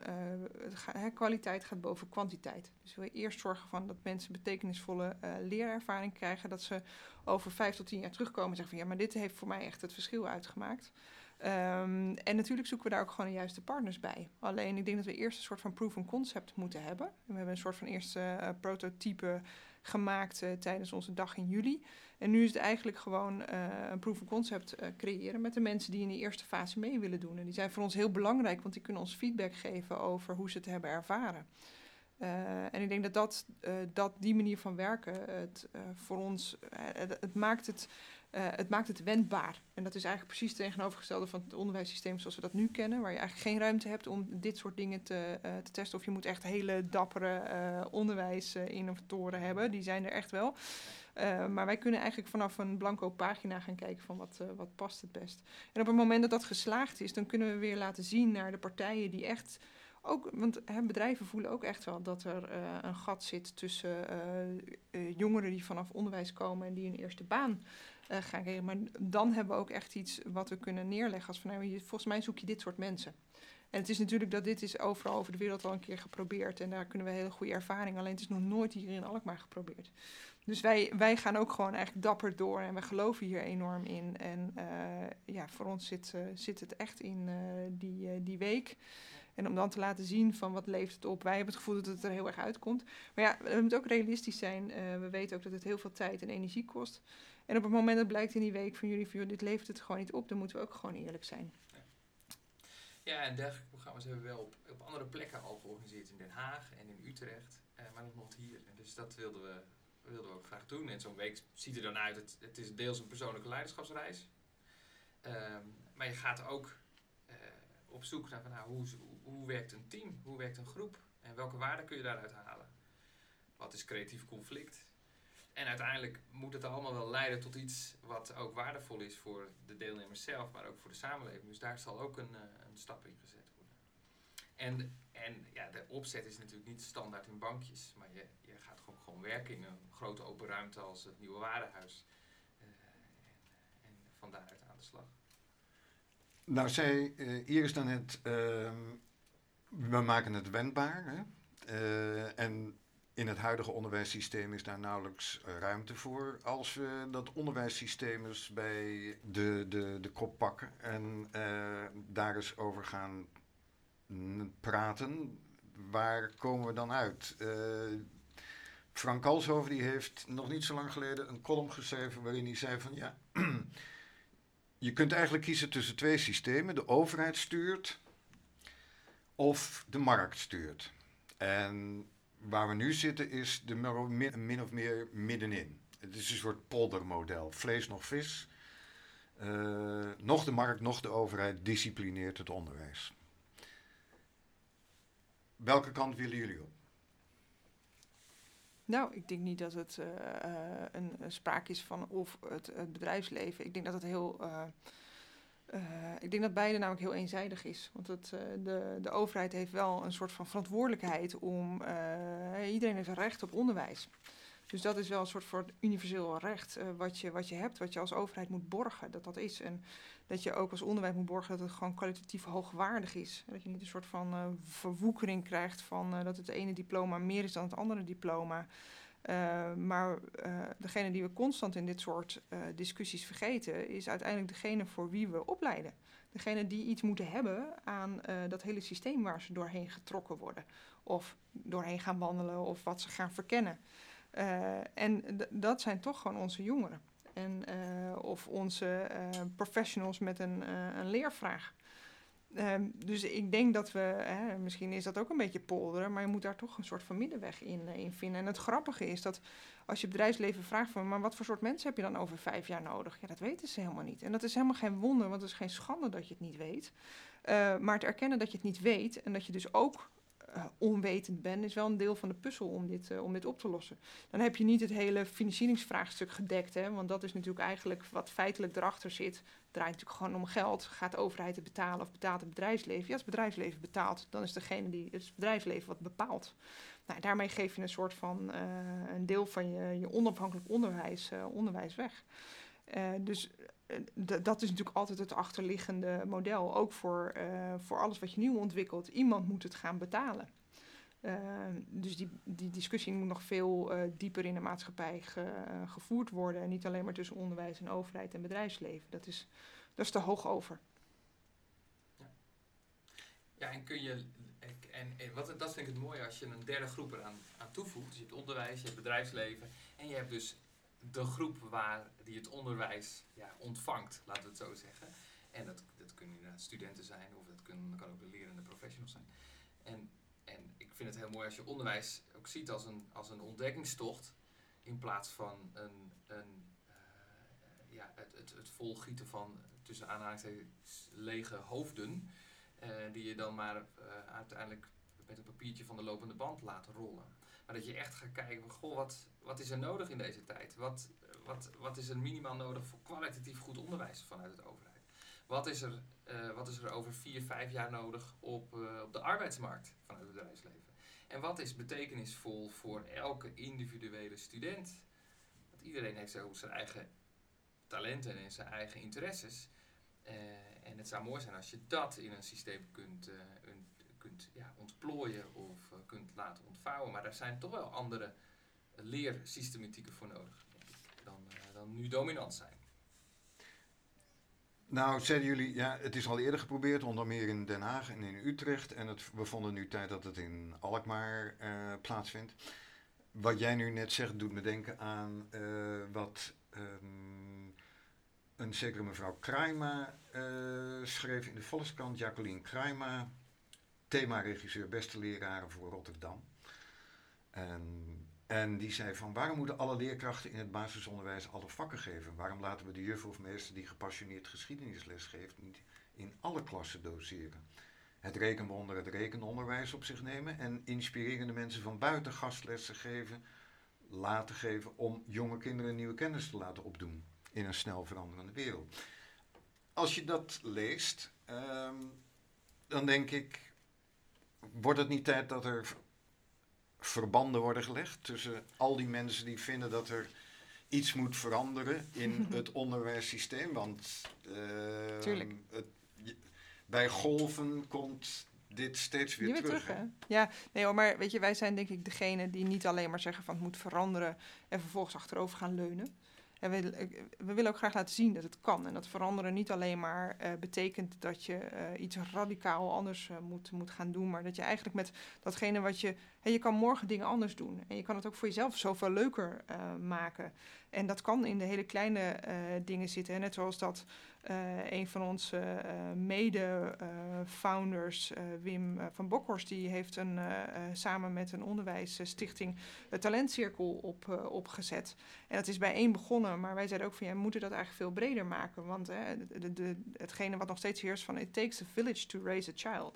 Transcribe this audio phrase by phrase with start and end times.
[1.13, 2.71] kwaliteit gaat boven kwantiteit.
[2.83, 6.81] Dus we eerst zorgen van dat mensen betekenisvolle leerervaring krijgen, dat ze
[7.25, 9.65] over vijf tot tien jaar terugkomen en zeggen van, ja, maar dit heeft voor mij
[9.65, 10.91] echt het verschil uitgemaakt.
[11.37, 14.29] Ehm, en natuurlijk zoeken we daar ook gewoon de juiste partners bij.
[14.39, 17.11] Alleen ik denk dat we eerst een soort van proof of concept moeten hebben.
[17.25, 19.41] We hebben een soort van eerste eh, prototype
[19.81, 21.83] gemaakt eh, tijdens onze dag in juli.
[22.17, 25.91] En nu is het eigenlijk gewoon eh, een proof of concept creëren met de mensen
[25.91, 27.37] die in die eerste fase mee willen doen.
[27.37, 30.49] En die zijn voor ons heel belangrijk, want die kunnen ons feedback geven over hoe
[30.49, 31.47] ze het hebben ervaren.
[32.71, 33.45] En ik denk dat, dat,
[33.93, 36.57] dat die manier van werken het voor ons,
[37.19, 37.87] het maakt het,
[38.37, 39.61] eh, het maakt het wendbaar.
[39.73, 43.01] En dat is eigenlijk precies het tegenovergestelde van het onderwijssysteem zoals we dat nu kennen,
[43.01, 45.99] waar je eigenlijk geen ruimte hebt om dit soort dingen te, eh, te testen.
[45.99, 50.55] Of je moet echt hele dappere eh onderwijsinnovatoren hebben, die zijn er echt wel.
[51.49, 55.11] Maar wij kunnen eigenlijk vanaf een blanco pagina gaan kijken van wat, wat past het
[55.11, 55.41] best.
[55.73, 58.51] En op het moment dat dat geslaagd is, dan kunnen we weer laten zien naar
[58.51, 59.59] de partijen die echt
[60.01, 64.09] ook, want hè, bedrijven voelen ook echt wel dat er eh, een gat zit tussen
[64.09, 64.51] eh,
[64.89, 67.61] eh, jongeren die vanaf onderwijs komen en die een eerste baan
[68.09, 68.63] gaan krijgen.
[68.63, 72.05] Maar dan hebben we ook echt iets wat we kunnen neerleggen als van nou, volgens
[72.05, 73.13] mij zoek je dit soort mensen.
[73.69, 76.59] En het is natuurlijk dat dit is overal over de wereld al een keer geprobeerd.
[76.59, 77.97] En daar kunnen we hele goede ervaring.
[77.97, 79.91] Alleen het is nog nooit hier in Alkmaar geprobeerd.
[80.45, 82.61] Dus wij, wij gaan ook gewoon eigenlijk dapper door.
[82.61, 84.17] En we geloven hier enorm in.
[84.17, 84.53] En
[85.25, 87.29] ja, voor ons zit, zit het echt in
[87.71, 88.75] die, die week.
[89.37, 91.23] En om dan te laten zien van wat leeft het op.
[91.23, 92.83] Wij hebben het gevoel dat het er heel erg uitkomt.
[93.15, 94.71] Maar ja, we moeten ook realistisch zijn.
[94.71, 97.01] Eh, we weten ook dat het heel veel tijd en energie kost.
[97.45, 99.81] En op het moment dat blijkt in die week van jullie, van, dit levert het
[99.81, 101.53] gewoon niet op, dan moeten we ook gewoon eerlijk zijn.
[103.03, 106.09] Ja, en dergelijke programma's hebben we wel op, op andere plekken al georganiseerd.
[106.09, 108.59] In Den Haag en in Utrecht, eh, maar nog nooit hier.
[108.75, 109.61] Dus dat wilden we,
[110.01, 110.89] wilden we ook graag doen.
[110.89, 114.29] En zo'n week ziet er dan uit, het, is deels een persoonlijke leiderschapsreis.
[115.21, 116.77] Ehm, maar je gaat ook
[117.87, 118.87] op zoek naar van, nou, hoe,
[119.23, 120.21] hoe, werkt een team?
[120.23, 120.99] Hoe werkt een groep?
[121.21, 122.69] En welke waarden kun je daaruit halen?
[123.55, 124.85] Wat is creatief conflict?
[125.53, 129.77] En uiteindelijk moet het allemaal wel leiden tot iets wat ook waardevol is voor de
[129.77, 131.47] deelnemers zelf, maar ook voor de samenleving.
[131.47, 133.73] Dus daar zal ook een, eh, een stap in gezet worden.
[134.55, 138.79] En, en ja, de opzet is natuurlijk niet standaard in bankjes, maar je, je gaat
[138.79, 142.05] gewoon, gewoon werken in een grote open ruimte als het nieuwe warenhuis.
[142.59, 143.01] Eh, en,
[143.81, 145.16] en van daaruit aan de slag.
[146.49, 148.75] Nou, zei eh, Iris dan het, ehm,
[149.67, 151.03] we maken het wendbaar.
[151.05, 151.21] Hè?
[151.65, 152.77] Eh, en
[153.13, 156.39] in het huidige onderwijssysteem is daar nauwelijks eh, ruimte voor.
[156.43, 161.29] Als we dat onderwijssysteem eens bij de, de, de kop pakken en
[162.07, 163.27] daar eens over gaan
[164.59, 165.39] praten,
[165.73, 167.35] waar komen we dan uit?
[168.93, 172.79] Frank Kalshoven die heeft nog niet zo lang geleden een column geschreven waarin hij zei
[172.79, 173.17] van ja,
[174.77, 176.75] je kunt eigenlijk kiezen tussen twee systemen.
[176.75, 177.99] De overheid stuurt
[179.35, 180.91] of de markt stuurt.
[181.37, 182.05] En
[182.37, 183.75] waar we nu zitten is de
[184.35, 185.79] min of meer middenin.
[185.99, 187.51] Het is een soort poldermodel.
[187.51, 188.47] Vlees nog vis.
[189.37, 193.13] Eh, nog de markt, nog de overheid disciplineert het onderwijs.
[195.55, 196.76] Welke kant willen jullie op?
[198.87, 202.71] Nou, ik denk niet dat het eh, eh, een, een sprake is van of het,
[202.75, 203.65] het bedrijfsleven.
[203.65, 204.39] Ik denk dat het heel.
[205.65, 205.79] eh,
[206.19, 207.89] ik denk dat beide namelijk heel eenzijdig is.
[207.93, 208.29] Want het,
[208.63, 211.81] de, de overheid heeft wel een soort van verantwoordelijkheid om.
[212.71, 214.09] iedereen heeft een recht op onderwijs.
[214.67, 217.77] Dus dat is wel een soort van universeel recht eh, wat, je, wat je hebt,
[217.77, 219.61] wat je als overheid moet borgen, dat dat is.
[219.61, 219.83] En
[220.27, 223.43] dat je ook als onderwijs moet borgen dat het gewoon kwalitatief hoogwaardig is.
[223.47, 227.17] Dat je niet een soort van eh, verwoekering krijgt van eh, dat het ene diploma
[227.17, 228.67] meer is dan het andere diploma.
[229.75, 230.19] Maar
[230.77, 232.41] degene die we constant in dit soort
[232.75, 235.93] discussies vergeten, is uiteindelijk degene voor wie we opleiden.
[236.31, 240.65] Degene die iets moeten hebben aan dat hele systeem waar ze doorheen getrokken worden.
[241.03, 243.79] Of doorheen gaan wandelen of wat ze gaan verkennen.
[244.37, 247.01] Eh, en dat zijn toch gewoon onze jongeren.
[247.33, 250.61] En, eh, of onze eh, professionals met een,
[250.99, 251.73] een leervraag.
[252.55, 256.21] Ehm, dus ik denk dat we, hè, misschien is dat ook een beetje polderen, maar
[256.21, 258.39] je moet daar toch een soort van middenweg in, in vinden.
[258.39, 259.41] En het grappige is dat
[259.85, 262.67] als je bedrijfsleven vraagt van, maar wat voor soort mensen heb je dan over vijf
[262.67, 263.17] jaar nodig?
[263.21, 264.23] Ja, dat weten ze helemaal niet.
[264.23, 266.57] En dat is helemaal geen wonder, want het is geen schande dat je het niet
[266.57, 266.91] weet.
[267.79, 270.09] Maar het erkennen dat je het niet weet en dat je dus ook
[270.53, 273.45] eh, onwetend ben, is wel een deel van de puzzel om dit, eh, om dit
[273.45, 273.99] op te lossen.
[274.29, 278.29] Dan heb je niet het hele financieringsvraagstuk gedekt, hè, want dat is natuurlijk eigenlijk wat
[278.29, 279.43] feitelijk erachter zit.
[279.71, 280.83] Draait natuurlijk gewoon om geld.
[280.83, 283.05] Gaat de overheid het betalen of betaalt het bedrijfsleven?
[283.05, 286.55] Ja, als het bedrijfsleven betaalt, dan is degene die het bedrijfsleven wat bepaalt.
[287.05, 288.61] Nou, daarmee geef je een soort van eh,
[289.15, 292.23] een deel van je, je onafhankelijk onderwijs, onderwijs weg.
[293.19, 293.49] Dus
[294.13, 296.75] dat is natuurlijk altijd het achterliggende model.
[296.75, 299.07] Ook voor, eh, voor alles wat je nieuw ontwikkelt.
[299.07, 300.49] Iemand moet het gaan betalen.
[301.19, 301.35] Eh,
[301.87, 306.61] dus die, die discussie moet nog veel eh, dieper in de maatschappij ge- gevoerd worden.
[306.61, 309.09] En niet alleen maar tussen onderwijs en overheid en bedrijfsleven.
[309.09, 309.47] Dat is,
[309.95, 310.79] dat is te hoog over.
[313.57, 314.23] Ja, en kun je.
[314.91, 318.07] en wat, dat vind ik het mooie als je een derde groep eraan aan toevoegt.
[318.07, 319.69] Dus je hebt onderwijs, je hebt bedrijfsleven.
[319.95, 320.55] En je hebt dus
[320.99, 325.13] de groep waar die het onderwijs ja, ontvangt, laten we het zo zeggen.
[325.51, 329.27] En dat, dat kunnen studenten zijn, of dat kunnen, kan ook de lerende professionals zijn.
[329.83, 330.09] En,
[330.43, 333.41] en ik vind het heel mooi als je onderwijs ook ziet als een, als een
[333.41, 334.35] ontdekkingstocht.
[334.81, 336.95] In plaats van een, een, eh,
[337.89, 342.31] ja, het, het, het volgieten van tussen aanhalingstekens lege hoofden.
[342.79, 344.89] eh, die je dan maar eh, uiteindelijk
[345.27, 347.25] met een papiertje van de lopende band laat rollen.
[347.67, 350.43] Maar dat je echt gaat kijken van, goh, wat, wat is er nodig in deze
[350.43, 350.75] tijd?
[350.75, 351.09] Wat,
[351.43, 355.07] wat, wat is er minimaal nodig voor kwalitatief goed onderwijs vanuit de overheid?
[355.45, 359.13] Wat is er, eh, wat is er over vier, vijf jaar nodig op, eh, op
[359.13, 360.95] de arbeidsmarkt vanuit het bedrijfsleven?
[361.27, 365.01] En wat is betekenisvol voor elke individuele student?
[365.69, 367.09] Want iedereen heeft zo zijn eigen
[367.87, 369.69] talenten en zijn eigen interesses.
[370.21, 370.33] Eh,
[370.83, 373.31] en het zou mooi zijn als je dat in een systeem kunt,
[374.27, 377.11] kunt ja, ontplooien of eh, kunt laten ontvouwen.
[377.11, 378.33] Maar daar zijn toch wel andere
[378.95, 380.65] leersystematieken voor nodig,
[381.23, 382.75] dan, eh, dan nu dominant zijn.
[384.89, 388.23] Nou, zeiden jullie, ja, het is al eerder geprobeerd, onder meer in Den Haag en
[388.23, 388.93] in Utrecht.
[388.93, 392.53] En het, we vonden nu tijd dat het in Alkmaar eh, plaatsvindt.
[393.31, 395.49] Wat jij nu net zegt, doet me denken aan
[396.11, 397.69] wat ehm,
[398.55, 400.41] een zekere mevrouw Kruima eh,
[401.03, 402.17] schreef in de Volkskrant.
[402.17, 403.31] Jacqueline Kruima,
[404.07, 406.43] themaregisseur beste leraren voor Rotterdam.
[407.49, 408.05] En,
[408.47, 412.35] en die zei van waarom moeten alle leerkrachten in het basisonderwijs alle vakken geven?
[412.35, 415.81] Waarom laten we de juf of meester die gepassioneerd geschiedenisles geeft niet
[416.13, 417.67] in alle klassen doseren?
[418.19, 423.45] Het rekenwonder, het rekenonderwijs op zich nemen en inspirerende mensen van buiten gastlessen geven,
[424.09, 428.95] laten geven om jonge kinderen nieuwe kennis te laten opdoen in een snel veranderende wereld.
[429.93, 431.95] Als je dat leest, ehm,
[432.87, 433.66] dan denk ik,
[434.81, 435.95] wordt het niet tijd dat er
[436.99, 440.29] verbanden worden gelegd tussen al die mensen die vinden dat er
[440.89, 443.73] iets moet veranderen in het onderwijssysteem.
[443.73, 445.53] Want eh, Tuurlijk.
[445.69, 445.85] het,
[446.85, 449.65] bij golven komt dit steeds weer terug.
[449.65, 449.93] terug, hè?
[449.93, 450.03] hè?
[450.27, 453.19] Ja, nee hoor, maar weet je, wij zijn denk ik degene die niet alleen maar
[453.19, 454.37] zeggen van het moet veranderen
[454.67, 456.15] en vervolgens achterover gaan leunen.
[456.59, 458.87] En we, we willen ook graag laten zien dat het kan.
[458.87, 463.37] En dat veranderen niet alleen maar eh, betekent dat je eh, iets radicaal anders eh,
[463.37, 464.29] moet, moet gaan doen.
[464.29, 466.15] Maar dat je eigenlijk met datgene wat je.
[466.43, 467.83] Je kan morgen dingen anders doen.
[467.87, 470.53] En je kan het ook voor jezelf zoveel leuker eh, maken.
[470.89, 473.39] En dat kan in de hele kleine eh, dingen zitten.
[473.39, 474.05] Net zoals dat
[474.41, 480.39] eh, een van onze eh, mede-founders, Wim van Bokhorst, die heeft een,
[480.93, 482.75] samen met een onderwijsstichting
[483.09, 485.15] een talentcirkel op, opgezet.
[485.47, 487.71] En dat is bij één begonnen, maar wij zeiden ook van ja, we moeten dat
[487.71, 488.85] eigenlijk veel breder maken.
[488.85, 492.73] Want de- hetgene wat nog steeds heerst van it takes a village to raise a
[492.75, 493.13] child.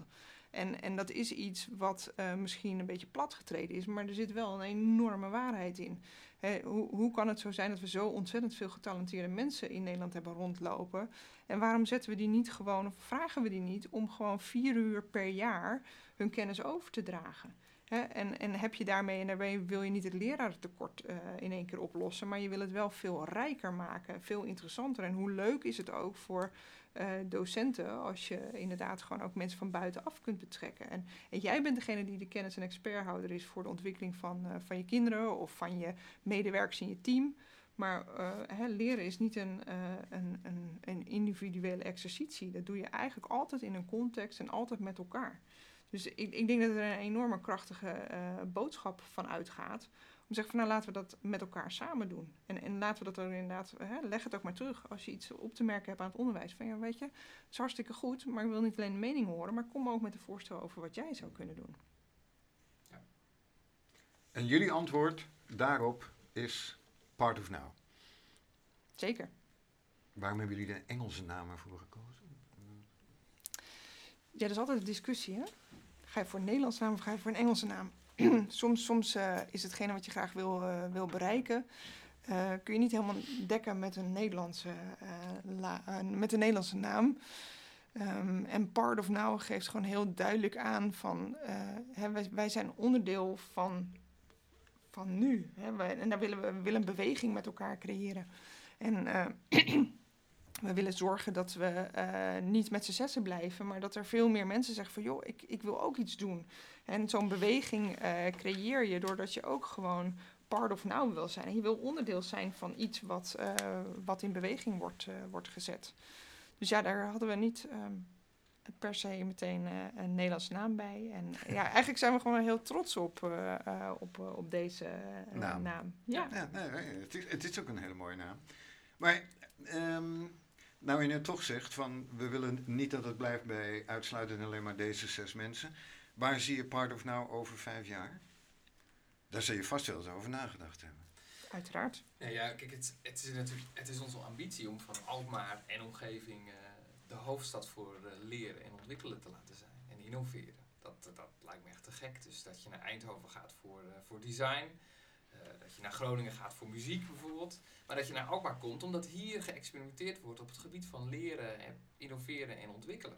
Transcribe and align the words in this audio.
En, 0.51 0.81
en 0.81 0.95
dat 0.95 1.11
is 1.11 1.31
iets 1.31 1.67
wat 1.77 2.13
eh, 2.15 2.33
misschien 2.33 2.79
een 2.79 2.85
beetje 2.85 3.07
platgetreden 3.07 3.75
is, 3.75 3.85
maar 3.85 4.07
er 4.07 4.13
zit 4.13 4.33
wel 4.33 4.53
een 4.53 4.61
enorme 4.61 5.29
waarheid 5.29 5.79
in. 5.79 6.01
Hè, 6.39 6.61
hoe, 6.63 6.89
hoe 6.89 7.11
kan 7.11 7.27
het 7.27 7.39
zo 7.39 7.51
zijn 7.51 7.69
dat 7.69 7.79
we 7.79 7.87
zo 7.87 8.07
ontzettend 8.07 8.55
veel 8.55 8.69
getalenteerde 8.69 9.27
mensen 9.27 9.69
in 9.69 9.83
Nederland 9.83 10.13
hebben 10.13 10.33
rondlopen? 10.33 11.09
En 11.45 11.59
waarom 11.59 11.85
zetten 11.85 12.09
we 12.09 12.15
die 12.15 12.27
niet 12.27 12.51
gewoon, 12.51 12.85
of 12.85 12.95
vragen 12.95 13.41
we 13.41 13.49
die 13.49 13.59
niet 13.59 13.87
om 13.89 14.09
gewoon 14.09 14.39
vier 14.39 14.75
uur 14.75 15.03
per 15.03 15.27
jaar 15.27 15.81
hun 16.15 16.29
kennis 16.29 16.63
over 16.63 16.91
te 16.91 17.03
dragen? 17.03 17.55
En, 17.91 18.39
en 18.39 18.51
heb 18.51 18.73
je 18.73 18.85
daarmee, 18.85 19.19
en 19.21 19.27
daarbij 19.27 19.65
wil 19.65 19.81
je 19.81 19.89
niet 19.89 20.03
het 20.03 20.13
lerarentekort 20.13 21.01
eh, 21.01 21.15
in 21.39 21.51
één 21.51 21.65
keer 21.65 21.79
oplossen, 21.79 22.27
maar 22.27 22.39
je 22.39 22.49
wil 22.49 22.59
het 22.59 22.71
wel 22.71 22.89
veel 22.89 23.25
rijker 23.25 23.73
maken, 23.73 24.21
veel 24.21 24.43
interessanter. 24.43 25.03
En 25.03 25.13
hoe 25.13 25.31
leuk 25.31 25.63
is 25.63 25.77
het 25.77 25.91
ook 25.91 26.15
voor 26.15 26.51
eh, 26.91 27.07
docenten 27.25 28.01
als 28.01 28.27
je 28.27 28.49
inderdaad 28.53 29.01
gewoon 29.01 29.23
ook 29.23 29.35
mensen 29.35 29.57
van 29.57 29.71
buitenaf 29.71 30.21
kunt 30.21 30.37
betrekken. 30.37 30.89
En, 30.89 31.05
en 31.29 31.39
jij 31.39 31.61
bent 31.61 31.75
degene 31.75 32.03
die 32.03 32.17
de 32.17 32.27
kennis- 32.27 32.57
en 32.57 32.63
experthouder 32.63 33.31
is 33.31 33.45
voor 33.45 33.63
de 33.63 33.69
ontwikkeling 33.69 34.15
van, 34.15 34.45
eh, 34.45 34.55
van 34.59 34.77
je 34.77 34.85
kinderen 34.85 35.37
of 35.39 35.51
van 35.51 35.79
je 35.79 35.93
medewerkers 36.23 36.81
in 36.81 36.89
je 36.89 37.01
team. 37.01 37.35
Maar 37.75 38.07
eh, 38.07 38.31
hè, 38.47 38.67
leren 38.67 39.05
is 39.05 39.19
niet 39.19 39.35
een, 39.35 39.61
een, 40.09 40.39
een, 40.43 40.77
een 40.81 41.07
individuele 41.07 41.83
exercitie. 41.83 42.51
Dat 42.51 42.65
doe 42.65 42.77
je 42.77 42.85
eigenlijk 42.85 43.31
altijd 43.31 43.61
in 43.61 43.75
een 43.75 43.85
context 43.85 44.39
en 44.39 44.49
altijd 44.49 44.79
met 44.79 44.97
elkaar. 44.97 45.41
Dus 45.89 46.05
ik, 46.05 46.33
ik 46.33 46.47
denk 46.47 46.61
dat 46.61 46.69
er 46.69 46.91
een 46.91 46.97
enorme 46.97 47.41
krachtige 47.41 47.95
boodschap 48.47 49.01
van 49.01 49.27
uitgaat. 49.27 49.89
Om 50.31 50.37
te 50.37 50.43
zeggen 50.43 50.59
van 50.59 50.69
nou 50.69 50.81
laten 50.81 50.93
we 50.93 51.07
dat 51.07 51.17
met 51.21 51.41
elkaar 51.41 51.71
samen 51.71 52.09
doen. 52.09 52.33
En, 52.45 52.61
en 52.61 52.77
laten 52.77 53.05
we 53.05 53.11
dat 53.11 53.25
er 53.25 53.33
inderdaad, 53.33 53.73
hè, 53.77 53.99
leg 54.01 54.23
het 54.23 54.35
ook 54.35 54.43
maar 54.43 54.53
terug. 54.53 54.89
Als 54.89 55.05
je 55.05 55.11
iets 55.11 55.31
op 55.31 55.55
te 55.55 55.63
merken 55.63 55.89
hebt 55.89 56.01
aan 56.01 56.07
het 56.07 56.17
onderwijs. 56.17 56.53
Van 56.53 56.65
ja, 56.65 56.77
weet 56.77 56.99
je, 56.99 57.05
het 57.05 57.13
is 57.51 57.57
hartstikke 57.57 57.93
goed, 57.93 58.25
maar 58.25 58.43
ik 58.43 58.49
wil 58.49 58.61
niet 58.61 58.77
alleen 58.77 58.91
de 58.91 58.97
mening 58.97 59.25
horen. 59.25 59.53
Maar 59.53 59.63
kom 59.63 59.89
ook 59.89 60.01
met 60.01 60.13
een 60.13 60.19
voorstel 60.19 60.61
over 60.61 60.81
wat 60.81 60.95
jij 60.95 61.13
zou 61.13 61.31
kunnen 61.31 61.55
doen. 61.55 61.75
En 64.31 64.45
jullie 64.45 64.71
antwoord 64.71 65.27
daarop 65.55 66.11
is 66.31 66.79
Part 67.15 67.39
of 67.39 67.49
Now. 67.49 67.69
Zeker. 68.95 69.29
Waarom 70.13 70.39
hebben 70.39 70.57
jullie 70.57 70.73
de 70.73 70.81
Engelse 70.85 71.23
namen 71.23 71.57
voor 71.57 71.79
gekozen? 71.79 72.27
Ja, 74.31 74.39
dat 74.39 74.49
is 74.49 74.57
altijd 74.57 74.79
een 74.79 74.85
discussie, 74.85 75.35
hè? 75.35 75.43
ga 76.01 76.19
je 76.19 76.25
voor 76.25 76.39
een 76.39 76.45
Nederlandse 76.45 76.83
naam 76.83 76.93
of 76.93 76.99
ga 76.99 77.11
je 77.11 77.17
voor 77.17 77.31
een 77.31 77.37
Engelse 77.37 77.65
naam? 77.65 77.91
soms 78.47 78.85
soms 78.85 79.15
uh, 79.15 79.37
is 79.51 79.63
hetgene 79.63 79.93
wat 79.93 80.05
je 80.05 80.11
graag 80.11 80.33
wil, 80.33 80.61
uh, 80.61 80.83
wil 80.91 81.05
bereiken, 81.05 81.65
uh, 82.29 82.51
kun 82.63 82.73
je 82.73 82.79
niet 82.79 82.91
helemaal 82.91 83.15
dekken 83.47 83.79
met 83.79 83.95
een 83.95 84.11
Nederlandse, 84.11 84.69
la, 85.59 85.81
met 86.03 86.33
een 86.33 86.39
Nederlandse 86.39 86.75
naam. 86.77 87.17
Um, 87.93 88.45
en 88.45 88.71
Part 88.71 88.99
of 88.99 89.09
Now 89.09 89.41
geeft 89.41 89.67
gewoon 89.67 89.85
heel 89.85 90.13
duidelijk 90.13 90.57
aan 90.57 90.93
van 90.93 91.35
hè, 91.91 92.11
wij, 92.31 92.49
zijn 92.49 92.71
onderdeel 92.75 93.37
van, 93.51 93.91
van 94.89 95.17
nu. 95.17 95.51
Hè, 95.55 95.75
wij, 95.75 95.99
en 95.99 96.09
daar 96.09 96.19
willen 96.19 96.41
we, 96.41 96.61
willen 96.61 96.79
een 96.79 96.95
beweging 96.95 97.33
met 97.33 97.45
elkaar 97.45 97.77
creëren. 97.77 98.27
En 98.77 99.03
we 100.67 100.73
willen 100.73 100.93
zorgen 100.93 101.33
dat 101.33 101.53
we 101.53 101.89
niet 102.43 102.71
met 102.71 102.85
z'n 102.85 102.91
zessen 102.91 103.23
blijven, 103.23 103.67
maar 103.67 103.79
dat 103.79 103.95
er 103.95 104.05
veel 104.05 104.29
meer 104.29 104.47
mensen 104.47 104.73
zeggen 104.73 104.93
van 104.93 105.03
joh, 105.03 105.21
ik, 105.25 105.41
ik 105.41 105.61
wil 105.61 105.81
ook 105.81 105.97
iets 105.97 106.17
doen. 106.17 106.45
En 106.85 107.09
zo'n 107.09 107.27
beweging 107.27 108.03
uh, 108.03 108.27
creëer 108.27 108.85
je 108.85 108.99
doordat 108.99 109.33
je 109.33 109.43
ook 109.43 109.65
gewoon 109.65 110.17
part 110.47 110.71
of 110.71 110.83
now 110.83 111.13
wil 111.13 111.27
zijn. 111.27 111.45
En 111.45 111.55
je 111.55 111.61
wil 111.61 111.75
onderdeel 111.75 112.21
zijn 112.21 112.53
van 112.53 112.73
iets 112.77 113.01
wat, 113.01 113.35
uh, 113.39 113.53
wat 114.05 114.21
in 114.21 114.31
beweging 114.31 114.77
wordt, 114.77 115.07
wordt 115.29 115.47
gezet. 115.47 115.93
Dus 116.57 116.69
ja, 116.69 116.81
daar 116.81 117.05
hadden 117.05 117.27
we 117.27 117.35
niet 117.35 117.67
um, 117.71 118.07
per 118.79 118.95
se 118.95 119.23
meteen 119.23 119.65
een 119.95 120.15
Nederlandse 120.15 120.53
naam 120.53 120.75
bij. 120.75 121.11
En 121.13 121.33
ja, 121.55 121.63
eigenlijk 121.63 121.97
zijn 121.97 122.13
we 122.13 122.19
gewoon 122.19 122.43
heel 122.43 122.61
trots 122.61 122.97
op, 122.97 123.23
op, 123.99 124.19
op 124.19 124.51
deze 124.51 124.89
naam. 125.33 125.61
naam. 125.61 125.93
Ja, 126.03 126.27
ja 126.31 126.49
nee, 126.51 126.69
het, 126.99 127.15
is, 127.15 127.31
het 127.31 127.43
is 127.43 127.59
ook 127.59 127.67
een 127.67 127.77
hele 127.77 127.93
mooie 127.93 128.15
naam. 128.15 128.37
Maar 128.97 129.23
um, 129.73 130.31
nou, 130.81 131.01
je 131.01 131.07
net 131.07 131.23
toch 131.23 131.43
zegt 131.43 131.73
van 131.73 132.07
we 132.17 132.27
willen 132.27 132.63
niet 132.65 132.91
dat 132.91 133.05
het 133.05 133.17
blijft 133.17 133.43
bij 133.43 133.83
uitsluitend 133.85 134.43
alleen 134.43 134.63
maar 134.63 134.75
deze 134.75 135.07
zes 135.07 135.33
mensen. 135.33 135.69
Waar 136.13 136.39
zie 136.39 136.55
je 136.55 136.65
Part 136.65 136.93
of 136.93 137.03
Now 137.03 137.31
over 137.31 137.57
vijf 137.57 137.87
jaar? 137.87 138.21
Daar 139.29 139.41
zul 139.41 139.55
je 139.55 139.63
vast 139.63 139.85
wel 139.85 139.97
eens 139.97 140.07
over 140.07 140.29
nagedacht 140.29 140.81
hebben. 140.81 141.07
Uiteraard. 141.51 142.03
Ja, 142.17 142.27
ja 142.27 142.53
kijk, 142.53 142.71
het, 142.71 142.95
het, 143.01 143.23
is 143.23 143.33
natuurlijk, 143.33 143.67
het 143.73 143.89
is 143.89 143.99
onze 143.99 144.17
ambitie 144.17 144.69
om 144.69 144.79
van 144.79 145.05
Alkmaar 145.05 145.63
en 145.67 145.81
omgeving 145.81 146.47
uh, 146.47 146.53
de 147.07 147.13
hoofdstad 147.13 147.69
voor 147.69 147.99
uh, 148.05 148.11
leren 148.19 148.63
en 148.63 148.71
ontwikkelen 148.71 149.19
te 149.19 149.29
laten 149.29 149.55
zijn 149.55 149.71
en 149.87 149.99
innoveren. 149.99 150.55
Dat, 150.79 151.11
dat, 151.15 151.29
lijkt 151.41 151.63
me 151.63 151.69
echt 151.69 151.83
te 151.83 151.91
gek. 151.91 152.23
Dus 152.23 152.43
dat 152.43 152.63
je 152.63 152.69
naar 152.69 152.81
Eindhoven 152.81 153.29
gaat 153.29 153.53
voor, 153.61 153.83
uh, 153.83 153.91
voor 154.07 154.19
design, 154.19 154.79
dat 155.59 155.75
je 155.75 155.81
naar 155.81 155.91
Groningen 155.91 156.31
gaat 156.31 156.53
voor 156.53 156.69
muziek 156.69 157.07
bijvoorbeeld. 157.07 157.61
Maar 157.87 157.95
dat 157.95 158.07
je 158.07 158.13
naar 158.13 158.25
Alkmaar 158.25 158.57
komt 158.57 158.83
omdat 158.83 159.07
hier 159.07 159.43
geëxperimenteerd 159.43 160.21
wordt 160.21 160.39
op 160.39 160.47
het 160.47 160.57
gebied 160.57 160.85
van 160.85 161.09
leren, 161.09 161.59
en 161.59 161.89
innoveren 161.97 162.57
en 162.57 162.69
ontwikkelen. 162.69 163.17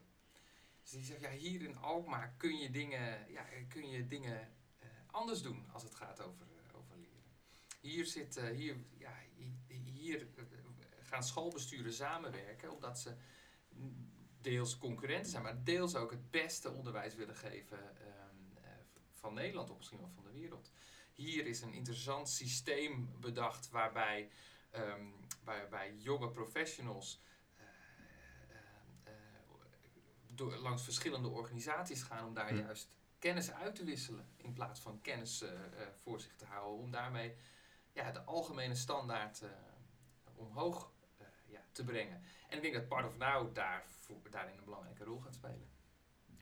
Dus 0.83 0.91
die 0.91 1.03
zegt, 1.03 1.21
ja, 1.21 1.29
hier 1.29 1.61
in 1.61 1.77
Alkmaar 1.77 2.33
kun 2.37 2.57
je 2.57 2.69
dingen, 2.69 3.31
ja, 3.31 3.45
kun 3.67 3.89
je 3.89 4.07
dingen 4.07 4.53
uh, 4.79 4.87
anders 5.11 5.41
doen 5.41 5.69
als 5.71 5.83
het 5.83 5.95
gaat 5.95 6.21
over, 6.21 6.45
uh, 6.45 6.77
over 6.77 6.97
leren. 6.97 7.23
Hier, 7.79 8.05
zit, 8.05 8.37
uh, 8.37 8.49
hier, 8.49 8.75
ja, 8.97 9.13
hier 9.67 10.27
gaan 11.01 11.23
schoolbesturen 11.23 11.93
samenwerken 11.93 12.71
omdat 12.71 12.99
ze 12.99 13.15
deels 14.41 14.77
concurrenten 14.77 15.31
zijn, 15.31 15.43
maar 15.43 15.63
deels 15.63 15.95
ook 15.95 16.11
het 16.11 16.31
beste 16.31 16.71
onderwijs 16.71 17.15
willen 17.15 17.35
geven 17.35 17.79
um, 17.79 18.57
van 19.13 19.33
Nederland 19.33 19.69
of 19.69 19.77
misschien 19.77 19.99
wel 19.99 20.09
van 20.09 20.23
de 20.23 20.31
wereld. 20.31 20.71
Hier 21.13 21.45
is 21.45 21.61
een 21.61 21.73
interessant 21.73 22.29
systeem 22.29 23.19
bedacht 23.19 23.69
waarbij 23.69 24.29
um, 24.75 25.13
waarbij 25.43 25.95
jonge 25.95 26.29
professionals 26.29 27.21
uh, 27.57 27.63
uh, 29.07 29.13
door, 30.35 30.55
langs 30.55 30.83
verschillende 30.83 31.27
organisaties 31.27 32.01
gaan 32.01 32.25
om 32.25 32.33
daar 32.33 32.49
hm. 32.49 32.55
juist 32.55 32.87
kennis 33.19 33.51
uit 33.51 33.75
te 33.75 33.83
wisselen 33.83 34.27
in 34.37 34.53
plaats 34.53 34.79
van 34.79 35.01
kennis 35.01 35.43
voor 36.03 36.19
zich 36.19 36.35
te 36.35 36.45
houden. 36.45 36.83
Om 36.83 36.91
daarmee 36.91 37.35
ja, 37.93 38.11
de 38.11 38.21
algemene 38.23 38.75
standaard 38.75 39.41
omhoog 40.35 40.91
ja, 41.47 41.65
te 41.71 41.83
brengen. 41.83 42.21
En 42.49 42.55
ik 42.55 42.61
denk 42.61 42.73
dat 42.73 42.87
Part 42.87 43.05
of 43.05 43.17
Now 43.17 43.55
daar, 43.55 43.83
voor, 43.87 44.17
daarin 44.29 44.57
een 44.57 44.63
belangrijke 44.63 45.03
rol 45.03 45.19
gaat 45.19 45.33
spelen. 45.33 45.69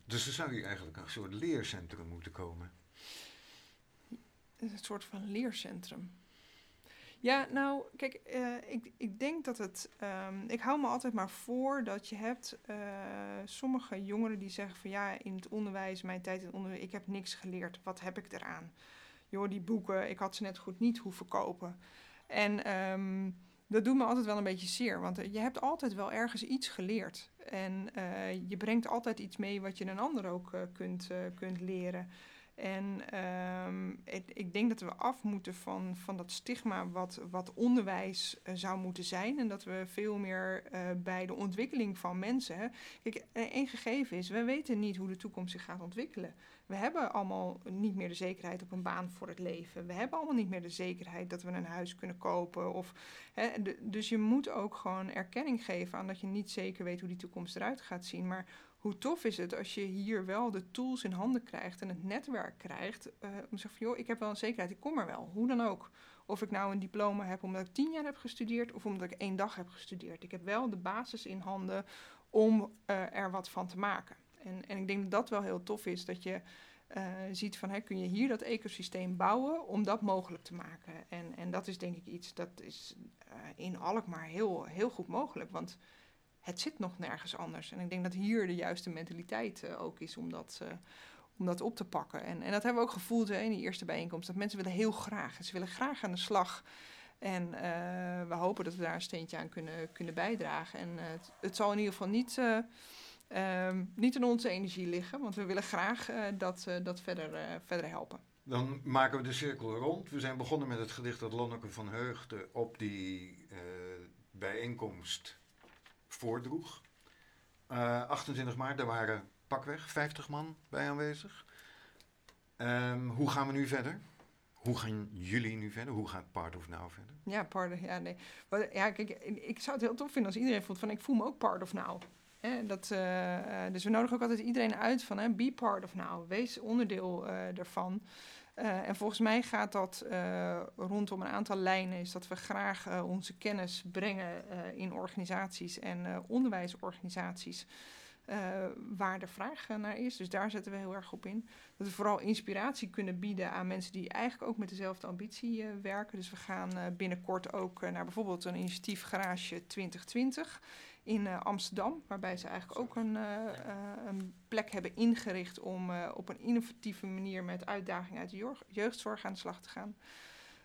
Dus 0.05 0.27
er 0.27 0.33
zou 0.33 0.53
hier 0.53 0.65
eigenlijk 0.65 0.97
een 0.97 1.09
soort 1.09 1.33
leercentrum 1.33 2.07
moeten 2.07 2.31
komen? 2.31 2.71
Een 4.57 4.79
soort 4.79 5.03
van 5.03 5.31
leercentrum. 5.31 6.20
Ja, 7.21 7.47
nou, 7.51 7.83
kijk, 7.95 8.19
uh, 8.35 8.55
ik, 8.67 8.91
ik 8.97 9.19
denk 9.19 9.45
dat 9.45 9.57
het. 9.57 9.89
Um, 10.27 10.43
ik 10.47 10.59
hou 10.59 10.79
me 10.79 10.87
altijd 10.87 11.13
maar 11.13 11.29
voor 11.29 11.83
dat 11.83 12.09
je 12.09 12.15
hebt 12.15 12.59
uh, 12.69 12.75
sommige 13.45 14.03
jongeren 14.03 14.39
die 14.39 14.49
zeggen 14.49 14.75
van 14.75 14.89
ja, 14.89 15.19
in 15.19 15.35
het 15.35 15.47
onderwijs, 15.47 16.01
mijn 16.01 16.21
tijd 16.21 16.39
in 16.39 16.45
het 16.45 16.55
onderwijs, 16.55 16.83
ik 16.83 16.91
heb 16.91 17.07
niks 17.07 17.33
geleerd. 17.33 17.79
Wat 17.83 17.99
heb 17.99 18.17
ik 18.17 18.33
eraan? 18.33 18.73
Joh, 19.29 19.49
die 19.49 19.61
boeken, 19.61 20.09
ik 20.09 20.19
had 20.19 20.35
ze 20.35 20.43
net 20.43 20.57
goed 20.57 20.79
niet 20.79 20.97
hoeven 20.97 21.27
kopen. 21.27 21.79
En 22.27 22.71
um, 22.91 23.37
dat 23.67 23.85
doet 23.85 23.95
me 23.95 24.03
altijd 24.03 24.25
wel 24.25 24.37
een 24.37 24.43
beetje 24.43 24.67
zeer, 24.67 25.01
want 25.01 25.17
je 25.17 25.39
hebt 25.39 25.61
altijd 25.61 25.93
wel 25.93 26.11
ergens 26.11 26.43
iets 26.43 26.67
geleerd. 26.67 27.31
En 27.49 27.89
je 28.47 28.57
brengt 28.57 28.87
altijd 28.87 29.19
iets 29.19 29.37
mee 29.37 29.61
wat 29.61 29.77
je 29.77 29.85
een 29.85 29.99
ander 29.99 30.25
ook 30.25 30.51
kunt, 30.73 31.09
kunt 31.35 31.61
leren. 31.61 32.09
En 32.55 33.01
um, 33.67 34.01
het, 34.03 34.23
ik 34.33 34.53
denk 34.53 34.69
dat 34.69 34.79
we 34.79 34.95
af 34.95 35.23
moeten 35.23 35.53
van, 35.53 35.95
van 35.95 36.17
dat 36.17 36.31
stigma 36.31 36.87
wat, 36.87 37.21
wat 37.29 37.53
onderwijs 37.53 38.39
uh, 38.43 38.55
zou 38.55 38.79
moeten 38.79 39.03
zijn. 39.03 39.39
En 39.39 39.47
dat 39.47 39.63
we 39.63 39.83
veel 39.85 40.17
meer 40.17 40.63
uh, 40.73 40.79
bij 40.97 41.25
de 41.25 41.33
ontwikkeling 41.33 41.97
van 41.97 42.19
mensen. 42.19 42.57
Hè. 42.57 42.67
Kijk, 43.03 43.25
één 43.33 43.67
gegeven 43.67 44.17
is, 44.17 44.29
we 44.29 44.43
weten 44.43 44.79
niet 44.79 44.97
hoe 44.97 45.07
de 45.07 45.15
toekomst 45.15 45.51
zich 45.51 45.63
gaat 45.63 45.81
ontwikkelen. 45.81 46.35
We 46.65 46.75
hebben 46.75 47.13
allemaal 47.13 47.59
niet 47.69 47.95
meer 47.95 48.07
de 48.07 48.13
zekerheid 48.13 48.61
op 48.61 48.71
een 48.71 48.81
baan 48.81 49.09
voor 49.09 49.27
het 49.27 49.39
leven. 49.39 49.85
We 49.85 49.93
hebben 49.93 50.17
allemaal 50.17 50.35
niet 50.35 50.49
meer 50.49 50.61
de 50.61 50.69
zekerheid 50.69 51.29
dat 51.29 51.43
we 51.43 51.51
een 51.51 51.65
huis 51.65 51.95
kunnen 51.95 52.17
kopen. 52.17 52.73
Of, 52.73 52.93
hè, 53.33 53.49
dus 53.79 54.09
je 54.09 54.17
moet 54.17 54.49
ook 54.49 54.75
gewoon 54.75 55.11
erkenning 55.11 55.65
geven 55.65 55.97
aan 55.97 56.07
dat 56.07 56.19
je 56.19 56.27
niet 56.27 56.51
zeker 56.51 56.83
weet 56.83 56.99
hoe 56.99 57.09
die 57.09 57.17
toekomst 57.17 57.55
eruit 57.55 57.81
gaat 57.81 58.05
zien. 58.05 58.27
Maar 58.27 58.45
hoe 58.81 58.97
tof 58.97 59.23
is 59.23 59.37
het 59.37 59.57
als 59.57 59.73
je 59.73 59.81
hier 59.81 60.25
wel 60.25 60.51
de 60.51 60.71
tools 60.71 61.03
in 61.03 61.11
handen 61.11 61.43
krijgt 61.43 61.81
en 61.81 61.89
het 61.89 62.03
netwerk 62.03 62.57
krijgt. 62.57 63.05
Uh, 63.05 63.29
om 63.29 63.49
te 63.49 63.57
zeggen 63.57 63.77
van, 63.77 63.87
joh, 63.87 63.97
ik 63.97 64.07
heb 64.07 64.19
wel 64.19 64.29
een 64.29 64.35
zekerheid, 64.35 64.71
ik 64.71 64.79
kom 64.79 64.99
er 64.99 65.05
wel. 65.05 65.29
Hoe 65.33 65.47
dan 65.47 65.61
ook. 65.61 65.91
Of 66.25 66.41
ik 66.41 66.51
nou 66.51 66.71
een 66.71 66.79
diploma 66.79 67.25
heb 67.25 67.43
omdat 67.43 67.67
ik 67.67 67.73
tien 67.73 67.91
jaar 67.91 68.03
heb 68.03 68.15
gestudeerd 68.15 68.71
of 68.71 68.85
omdat 68.85 69.11
ik 69.11 69.17
één 69.17 69.35
dag 69.35 69.55
heb 69.55 69.69
gestudeerd. 69.69 70.23
Ik 70.23 70.31
heb 70.31 70.43
wel 70.43 70.69
de 70.69 70.77
basis 70.77 71.25
in 71.25 71.39
handen 71.39 71.85
om 72.29 72.61
uh, 72.61 73.15
er 73.15 73.31
wat 73.31 73.49
van 73.49 73.67
te 73.67 73.77
maken. 73.77 74.15
En, 74.43 74.67
en 74.67 74.77
ik 74.77 74.87
denk 74.87 75.01
dat 75.01 75.11
dat 75.11 75.29
wel 75.29 75.41
heel 75.41 75.63
tof 75.63 75.85
is, 75.85 76.05
dat 76.05 76.23
je 76.23 76.41
uh, 76.97 77.03
ziet 77.31 77.57
van, 77.57 77.69
hè, 77.69 77.79
kun 77.79 77.99
je 77.99 78.07
hier 78.07 78.27
dat 78.27 78.41
ecosysteem 78.41 79.17
bouwen 79.17 79.67
om 79.67 79.83
dat 79.83 80.01
mogelijk 80.01 80.43
te 80.43 80.53
maken. 80.53 80.93
En, 81.09 81.35
en 81.35 81.51
dat 81.51 81.67
is 81.67 81.77
denk 81.77 81.95
ik 81.95 82.05
iets, 82.05 82.33
dat 82.33 82.61
is 82.61 82.95
in 83.55 83.77
Alkmaar 83.77 84.25
heel, 84.25 84.63
heel 84.63 84.89
goed 84.89 85.07
mogelijk, 85.07 85.51
want 85.51 85.77
het 86.41 86.59
zit 86.59 86.79
nog 86.79 86.99
nergens 86.99 87.37
anders. 87.37 87.71
En 87.71 87.79
ik 87.79 87.89
denk 87.89 88.03
dat 88.03 88.13
hier 88.13 88.47
de 88.47 88.55
juiste 88.55 88.89
mentaliteit 88.89 89.63
uh, 89.63 89.81
ook 89.81 89.99
is 89.99 90.17
om 90.17 90.29
dat, 90.29 90.59
uh, 90.63 90.69
om 91.37 91.45
dat 91.45 91.61
op 91.61 91.75
te 91.75 91.85
pakken. 91.85 92.23
En, 92.23 92.41
en 92.41 92.51
dat 92.51 92.63
hebben 92.63 92.81
we 92.81 92.87
ook 92.87 92.93
gevoeld 92.93 93.29
in 93.29 93.49
die 93.49 93.61
eerste 93.61 93.85
bijeenkomst. 93.85 94.27
Dat 94.27 94.35
mensen 94.35 94.57
willen 94.57 94.71
heel 94.71 94.91
graag. 94.91 95.37
Ze 95.43 95.53
willen 95.53 95.67
graag 95.67 96.03
aan 96.03 96.11
de 96.11 96.17
slag. 96.17 96.63
En 97.19 97.43
uh, 97.43 98.27
we 98.27 98.33
hopen 98.33 98.63
dat 98.63 98.75
we 98.75 98.81
daar 98.81 98.93
een 98.93 99.01
steentje 99.01 99.37
aan 99.37 99.49
kunnen, 99.49 99.91
kunnen 99.91 100.13
bijdragen. 100.13 100.79
En 100.79 100.97
het, 100.97 101.31
het, 101.41 101.55
zal 101.55 101.71
in 101.71 101.77
ieder 101.77 101.93
geval 101.93 102.07
niet, 102.07 102.37
um, 103.29 103.93
niet 103.95 104.15
in 104.15 104.23
onze 104.23 104.49
energie 104.49 104.87
liggen. 104.87 105.19
Want 105.19 105.35
we 105.35 105.45
willen 105.45 105.63
graag 105.63 106.09
dat, 106.33 106.67
dat 106.83 107.01
verder, 107.01 107.61
verder 107.65 107.89
helpen. 107.89 108.19
Dan 108.43 108.81
maken 108.83 109.17
we 109.17 109.23
de 109.23 109.33
cirkel 109.33 109.75
rond. 109.75 110.09
We 110.09 110.19
zijn 110.19 110.37
begonnen 110.37 110.67
met 110.67 110.79
het 110.79 110.91
gedicht 110.91 111.19
dat 111.19 111.33
Lonneke 111.33 111.69
van 111.69 111.89
Heugde 111.89 112.49
op 112.51 112.77
die 112.77 113.47
bijeenkomst 114.31 115.40
voordroeg. 116.21 116.81
Uh, 117.71 118.09
28 118.09 118.55
maart, 118.55 118.77
daar 118.77 118.85
waren 118.85 119.29
pakweg 119.47 119.89
50 119.89 120.29
man 120.29 120.55
bij 120.69 120.89
aanwezig. 120.89 121.45
Um, 122.57 123.09
hoe 123.09 123.29
gaan 123.29 123.47
we 123.47 123.53
nu 123.53 123.67
verder? 123.67 123.99
Hoe 124.53 124.77
gaan 124.77 125.09
jullie 125.11 125.55
nu 125.57 125.71
verder? 125.71 125.93
Hoe 125.93 126.07
gaat 126.07 126.31
Part 126.31 126.55
of 126.55 126.67
Now 126.67 126.89
verder? 126.89 127.15
Ja, 127.23 127.43
Part 127.43 127.73
of, 127.73 127.79
ja, 127.79 127.99
nee. 127.99 128.15
Ja, 128.73 128.91
kijk, 128.91 129.09
ik 129.25 129.59
zou 129.59 129.77
het 129.77 129.85
heel 129.85 129.95
tof 129.95 130.11
vinden 130.11 130.31
als 130.31 130.41
iedereen 130.41 130.63
voelt 130.63 130.79
van 130.79 130.89
ik 130.89 131.01
voel 131.01 131.15
me 131.15 131.23
ook 131.23 131.37
Part 131.37 131.61
of 131.61 131.73
Now. 131.73 132.01
Dat, 132.65 132.89
uh, 132.93 133.37
dus 133.71 133.83
we 133.83 133.89
nodigen 133.89 134.15
ook 134.15 134.21
altijd 134.21 134.39
iedereen 134.39 134.75
uit 134.75 135.03
van 135.03 135.17
hè, 135.17 135.29
be 135.29 135.51
part 135.55 135.83
of 135.83 135.95
now. 135.95 136.27
Wees 136.27 136.59
onderdeel 136.59 137.27
ervan. 137.27 138.01
Uh, 138.55 138.87
en 138.87 138.95
volgens 138.95 139.19
mij 139.19 139.41
gaat 139.41 139.71
dat 139.71 140.03
uh, 140.11 140.61
rondom 140.75 141.21
een 141.21 141.27
aantal 141.27 141.57
lijnen, 141.57 141.99
is 141.99 142.11
dat 142.11 142.27
we 142.27 142.35
graag 142.35 142.87
uh, 142.87 143.09
onze 143.09 143.37
kennis 143.37 143.83
brengen 143.91 144.43
in 144.75 144.93
organisaties 144.93 145.79
en 145.79 146.23
onderwijsorganisaties. 146.27 147.67
waar 148.97 149.19
de 149.19 149.27
vraag 149.27 149.67
naar 149.67 149.97
is. 149.97 150.17
Dus 150.17 150.29
daar 150.29 150.51
zetten 150.51 150.71
we 150.71 150.77
heel 150.77 150.95
erg 150.95 151.11
op 151.11 151.25
in. 151.25 151.47
Dat 151.77 151.87
we 151.87 151.93
vooral 151.93 152.19
inspiratie 152.19 152.89
kunnen 152.89 153.19
bieden 153.19 153.51
aan 153.51 153.67
mensen 153.67 153.91
die 153.91 154.09
eigenlijk 154.09 154.51
ook 154.51 154.57
met 154.57 154.69
dezelfde 154.69 155.07
ambitie 155.07 155.65
werken. 155.81 156.17
Dus 156.17 156.29
we 156.29 156.35
gaan 156.35 156.95
binnenkort 156.97 157.53
ook 157.53 157.81
naar 157.81 158.03
bijvoorbeeld 158.03 158.45
een 158.45 158.55
initiatief 158.55 159.03
Garage 159.03 159.67
2020 159.67 160.61
in 161.03 161.27
eh, 161.27 161.39
Amsterdam, 161.39 162.03
waarbij 162.07 162.37
ze 162.37 162.47
eigenlijk 162.47 162.79
ook 162.79 162.95
een, 162.95 163.15
eh, 163.15 163.47
eh, 163.47 164.05
een 164.05 164.33
plek 164.47 164.71
hebben 164.71 164.95
ingericht 164.95 165.59
om 165.59 165.91
op 166.13 166.29
een 166.29 166.39
innovatieve 166.39 167.05
manier 167.05 167.43
met 167.43 167.65
uitdagingen 167.65 168.19
uit 168.19 168.29
de 168.29 168.37
jeugd- 168.37 168.63
jeugdzorg 168.67 169.25
aan 169.25 169.33
de 169.33 169.39
slag 169.39 169.61
te 169.61 169.69
gaan. 169.69 169.95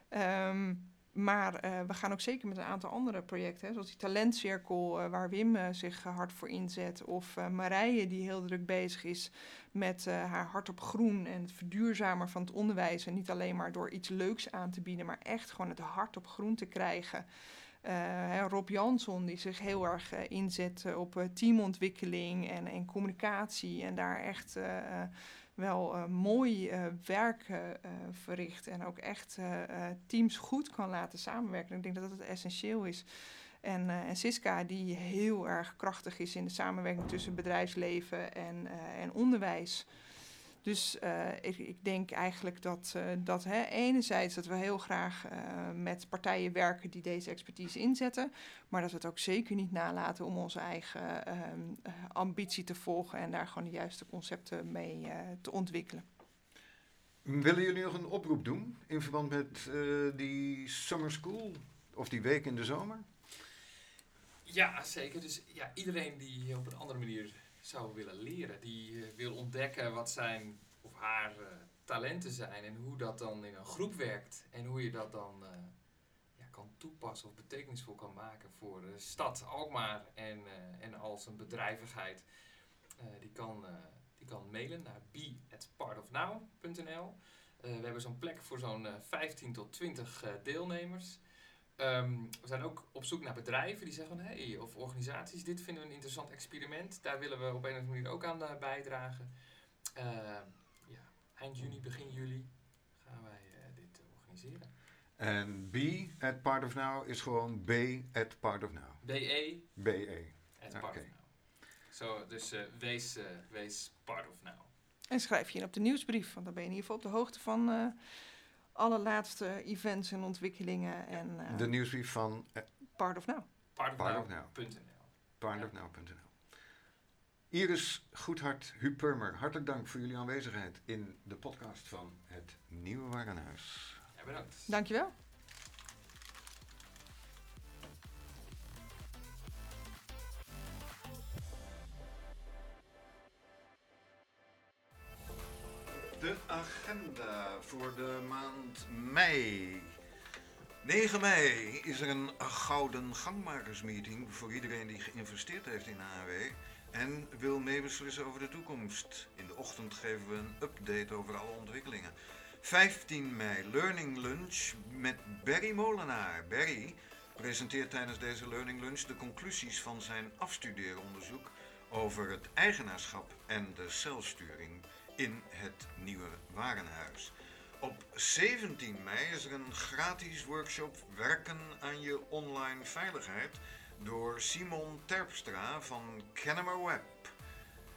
Ehm, 0.09 0.75
maar 1.13 1.53
we 1.87 1.95
gaan 1.95 2.13
ook 2.13 2.21
zeker 2.21 2.49
met 2.49 2.57
een 2.57 2.65
aantal 2.65 2.91
andere 2.91 3.23
projecten, 3.23 3.73
zoals 3.73 3.89
die 3.89 3.97
talentcirkel 3.97 5.09
waar 5.09 5.31
Wim 5.31 5.75
zich 5.75 6.03
hard 6.03 6.33
voor 6.33 6.49
inzet, 6.49 7.05
of 7.05 7.37
Marije 7.51 8.07
die 8.07 8.23
heel 8.23 8.45
druk 8.45 8.67
bezig 8.67 9.05
is 9.05 9.31
met 9.71 10.05
haar 10.05 10.47
hart 10.47 10.69
op 10.69 10.81
groen 10.81 11.27
en 11.27 11.41
het 11.41 11.53
verduurzamen 11.53 12.29
van 12.29 12.43
het 12.43 12.51
onderwijs. 12.51 13.07
En 13.07 13.15
niet 13.15 13.31
alleen 13.31 13.57
maar 13.57 13.73
door 13.73 13.91
iets 13.91 14.09
leuks 14.09 14.51
aan 14.51 14.71
te 14.71 14.81
bieden, 14.81 15.07
maar 15.07 15.21
echt 15.23 15.51
gewoon 15.51 15.71
het 15.71 15.79
hart 15.79 16.17
op 16.17 16.27
groen 16.27 16.55
te 16.55 16.67
krijgen. 16.67 17.27
Eh, 17.81 18.45
Rob 18.49 18.69
Jansson 18.69 19.27
die 19.27 19.37
zich 19.37 19.59
heel 19.59 19.85
erg 19.85 20.13
eh, 20.13 20.21
inzet 20.29 20.85
eh, 20.85 20.99
op 20.99 21.29
teamontwikkeling 21.33 22.51
en, 22.51 22.67
en 22.67 22.85
communicatie. 22.85 23.83
En 23.83 23.95
daar 23.95 24.21
echt 24.21 24.59
wel 25.55 26.09
mooi 26.09 26.71
werk 27.07 27.47
verricht. 28.11 28.67
En 28.67 28.85
ook 28.85 28.99
echt 28.99 29.39
teams 30.07 30.37
goed 30.37 30.71
kan 30.71 30.89
laten 30.89 31.19
samenwerken. 31.19 31.77
Ik 31.77 31.83
denk 31.83 31.95
dat 31.95 32.11
dat 32.11 32.29
essentieel 32.29 32.85
is. 32.85 33.05
En, 33.61 33.91
en 33.91 34.17
Siska, 34.17 34.65
die 34.65 34.95
heel 34.95 35.49
erg 35.49 35.77
krachtig 35.77 36.19
is 36.19 36.37
in 36.37 36.45
de 36.45 36.51
samenwerking 36.51 37.09
tussen 37.09 37.35
bedrijfsleven 37.35 38.35
en, 38.35 38.67
en 39.01 39.13
onderwijs. 39.13 39.87
Dus 40.67 40.99
eh, 40.99 41.33
ik, 41.41 41.59
ik 41.59 41.85
denk 41.85 42.11
eigenlijk 42.11 42.63
dat, 42.63 42.93
eh, 42.97 43.03
dat 43.19 43.45
hè, 43.45 43.63
enerzijds 43.65 44.35
dat 44.35 44.47
we 44.47 44.55
heel 44.55 44.79
graag 44.79 45.27
eh, 45.27 45.71
met 45.75 46.09
partijen 46.09 46.53
werken 46.53 46.91
die 46.91 47.03
deze 47.03 47.31
expertise 47.31 47.79
inzetten, 47.79 48.33
maar 48.69 48.81
dat 48.81 48.91
we 48.91 48.97
het 48.97 49.07
ook 49.07 49.19
zeker 49.19 49.55
niet 49.55 49.73
nalaten 49.73 50.25
om 50.25 50.37
onze 50.37 50.61
eigen 50.61 51.27
ehm, 51.27 51.61
eh, 51.83 51.93
ambitie 52.13 52.65
te 52.65 52.75
volgen 52.75 53.19
en 53.19 53.31
daar 53.31 53.47
gewoon 53.49 53.65
de 53.65 53.75
juiste 53.75 54.07
concepten 54.07 54.73
mee 54.73 55.07
eh, 55.07 55.19
te 55.41 55.53
ontwikkelen. 55.53 56.05
Willen 57.23 57.63
jullie 57.63 57.85
nog 57.85 57.95
een 57.95 58.07
oproep 58.07 58.45
doen 58.45 58.77
in 58.87 59.03
verband 59.03 59.31
met 59.31 59.69
eh, 59.73 60.17
die 60.17 60.69
summer 60.69 61.11
school 61.11 61.53
of 61.95 62.09
die 62.09 62.21
week 62.21 62.47
in 62.47 62.57
de 62.57 62.65
zomer? 62.65 62.99
Ja, 64.43 64.85
zeker. 64.85 65.21
Dus 65.21 65.43
ja, 65.47 65.71
iedereen 65.75 66.19
die 66.19 66.57
op 66.57 66.67
een 66.67 66.77
andere 66.77 66.99
manier 66.99 67.45
zou 67.67 67.95
willen 67.95 68.15
leren, 68.15 68.61
die 68.61 69.05
eh, 69.05 69.15
wil 69.15 69.35
ontdekken 69.35 69.95
wat 69.95 70.11
zijn 70.11 70.61
of 70.81 70.95
haar 70.95 71.31
eh, 71.31 71.47
talenten 71.85 72.31
zijn 72.31 72.65
en 72.65 72.77
hoe 72.77 72.97
dat 72.97 73.19
dan 73.19 73.45
in 73.45 73.55
een 73.55 73.65
groep 73.65 73.95
werkt 73.95 74.47
en 74.51 74.65
hoe 74.65 74.83
je 74.83 74.91
dat 74.91 75.13
dan 75.13 75.45
eh, 75.45 75.51
ja, 76.37 76.45
kan 76.51 76.71
toepassen 76.77 77.29
of 77.29 77.35
betekenisvol 77.35 77.95
kan 77.95 78.15
maken 78.15 78.51
voor 78.51 78.81
de 78.81 78.99
stad 78.99 79.45
Alkmaar 79.49 80.07
en, 80.15 80.41
en 80.81 80.95
als 80.95 81.27
een 81.27 81.37
bedrijvigheid, 81.37 82.25
die, 83.21 83.33
kan, 83.33 83.67
die 84.17 84.27
kan 84.27 84.51
mailen 84.51 84.83
naar 84.83 85.03
be@partofnow.nl. 85.11 87.15
Eh, 87.67 87.77
we 87.77 87.85
hebben 87.85 88.01
zo'n 88.01 88.19
plek 88.19 88.43
voor 88.43 88.59
zo'n 88.59 88.87
eh, 88.87 88.95
15 89.01 89.53
tot 89.53 89.73
20 89.73 90.23
eh, 90.23 90.31
deelnemers. 90.43 91.19
Ehm, 91.77 92.15
we 92.41 92.47
zijn 92.47 92.63
ook 92.63 92.85
op 92.93 93.05
zoek 93.05 93.23
naar 93.23 93.35
bedrijven 93.35 93.85
die 93.85 93.95
zeggen 93.95 94.17
van 94.17 94.27
hey, 94.27 94.57
of 94.59 94.77
organisaties, 94.77 95.45
dit 95.45 95.61
vinden 95.61 95.83
we 95.83 95.89
een 95.89 95.95
interessant 95.95 96.31
experiment. 96.31 97.03
Daar 97.03 97.19
willen 97.19 97.39
we 97.39 97.55
op 97.55 97.65
een 97.65 97.71
of 97.71 97.79
andere 97.79 97.87
manier 97.87 98.09
ook 98.09 98.25
aan 98.25 98.43
eh, 98.43 98.57
bijdragen. 98.59 99.33
Ehm, 99.95 100.45
ja, 100.87 101.11
eind 101.35 101.59
juni, 101.59 101.81
begin 101.81 102.11
juli 102.11 102.47
gaan 103.05 103.23
wij 103.23 103.41
eh, 103.55 103.75
dit 103.75 104.01
organiseren. 104.17 104.75
En 105.17 105.71
B 105.71 105.77
at 106.23 106.43
part 106.43 106.65
of 106.65 106.75
now 106.75 107.09
is 107.09 107.21
gewoon 107.21 107.65
B 107.65 107.71
at 108.13 108.41
part 108.41 108.65
of 108.65 108.73
now. 108.73 109.03
BE 109.03 109.63
BE. 109.75 110.25
at 110.61 110.69
Oké. 110.69 110.81
part 110.81 110.97
of 110.97 111.03
now. 111.03 111.69
Zo, 111.91 112.27
dus 112.27 112.53
eh, 112.53 112.61
wees, 112.79 113.19
wees 113.51 113.93
part 114.05 114.29
of 114.29 114.43
now. 114.43 114.61
En 115.09 115.21
schrijf 115.21 115.51
je 115.51 115.59
in 115.59 115.65
op 115.65 115.73
de 115.73 115.81
nieuwsbrief, 115.81 116.35
want 116.35 116.47
dan 116.47 116.55
ben 116.55 116.63
je 116.63 116.69
in 116.69 116.75
ieder 116.77 116.91
geval 116.91 117.07
op 117.07 117.13
de 117.13 117.19
hoogte 117.19 117.41
van 117.41 117.95
eh 118.77 118.83
alle 118.85 118.99
laatste 118.99 119.63
events 119.65 120.13
en 120.13 120.23
ontwikkelingen 120.23 121.07
en 121.09 121.41
eh, 121.41 121.57
De 121.57 121.69
nieuwsbrief 121.69 122.11
van 122.11 122.47
eh, 122.53 122.63
part 122.97 123.17
of 123.17 123.27
now. 123.27 123.41
Partofnow.nl 123.75 124.85
partofnow.nl. 125.39 126.25
Iris 127.49 128.07
Goedhart, 128.13 128.75
Huub 128.79 128.97
Purmer, 128.97 129.35
hartelijk 129.35 129.67
dank 129.67 129.87
voor 129.87 130.01
jullie 130.01 130.17
aanwezigheid 130.17 130.81
in 130.85 131.19
de 131.23 131.37
podcast 131.37 131.89
van 131.89 132.13
Het 132.25 132.57
Nieuwe 132.69 133.09
Warenhuis. 133.09 133.97
Ja, 134.17 134.25
bedankt. 134.25 134.71
Dankjewel. 134.71 135.13
De 146.27 146.37
agenda 146.47 147.61
voor 147.61 147.95
de 147.97 148.25
maand 148.29 148.87
mei. 149.13 149.83
9 150.83 151.21
mei 151.21 151.81
is 151.85 152.01
er 152.01 152.09
een 152.09 152.31
gouden 152.39 153.15
gangmakersmeeting 153.15 154.35
voor 154.35 154.53
iedereen 154.53 154.87
die 154.87 155.01
geïnvesteerd 155.01 155.65
heeft 155.65 155.87
in 155.87 156.01
AW 156.01 156.31
en 156.91 157.29
wil 157.39 157.59
meebeslissen 157.59 158.27
over 158.27 158.41
de 158.41 158.49
toekomst. 158.49 159.29
In 159.35 159.47
de 159.47 159.57
ochtend 159.57 159.95
geven 159.95 160.29
we 160.29 160.35
een 160.35 160.57
update 160.61 161.15
over 161.15 161.37
alle 161.37 161.51
ontwikkelingen. 161.59 162.13
15 162.61 163.37
mei 163.37 163.71
Learning 163.73 164.17
Lunch 164.17 164.73
met 164.91 165.17
Barry 165.45 165.73
Molenaar. 165.73 166.45
Barry 166.49 166.95
presenteert 167.37 167.91
tijdens 167.91 168.19
deze 168.19 168.49
Learning 168.49 168.81
Lunch 168.81 169.01
de 169.01 169.17
conclusies 169.17 169.83
van 169.83 170.03
zijn 170.03 170.33
afstudeeronderzoek 170.37 171.51
over 171.89 172.31
het 172.31 172.49
eigenaarschap 172.55 173.35
en 173.47 173.73
de 173.75 173.89
celsturing 173.89 174.85
in 175.17 175.43
het 175.49 175.87
nieuwe 176.03 176.29
warenhuis. 176.53 177.33
Op 177.81 178.05
17 178.15 178.97
mei 179.05 179.31
is 179.35 179.45
er 179.45 179.53
een 179.53 179.75
gratis 179.75 180.45
workshop 180.45 180.97
Werken 181.17 181.59
aan 181.81 182.01
je 182.01 182.31
online 182.31 182.85
veiligheid 182.85 183.51
door 184.03 184.41
Simon 184.41 185.01
Terpstra 185.05 185.81
van 185.81 186.23
Kennemer 186.33 186.85
Web. 186.85 187.03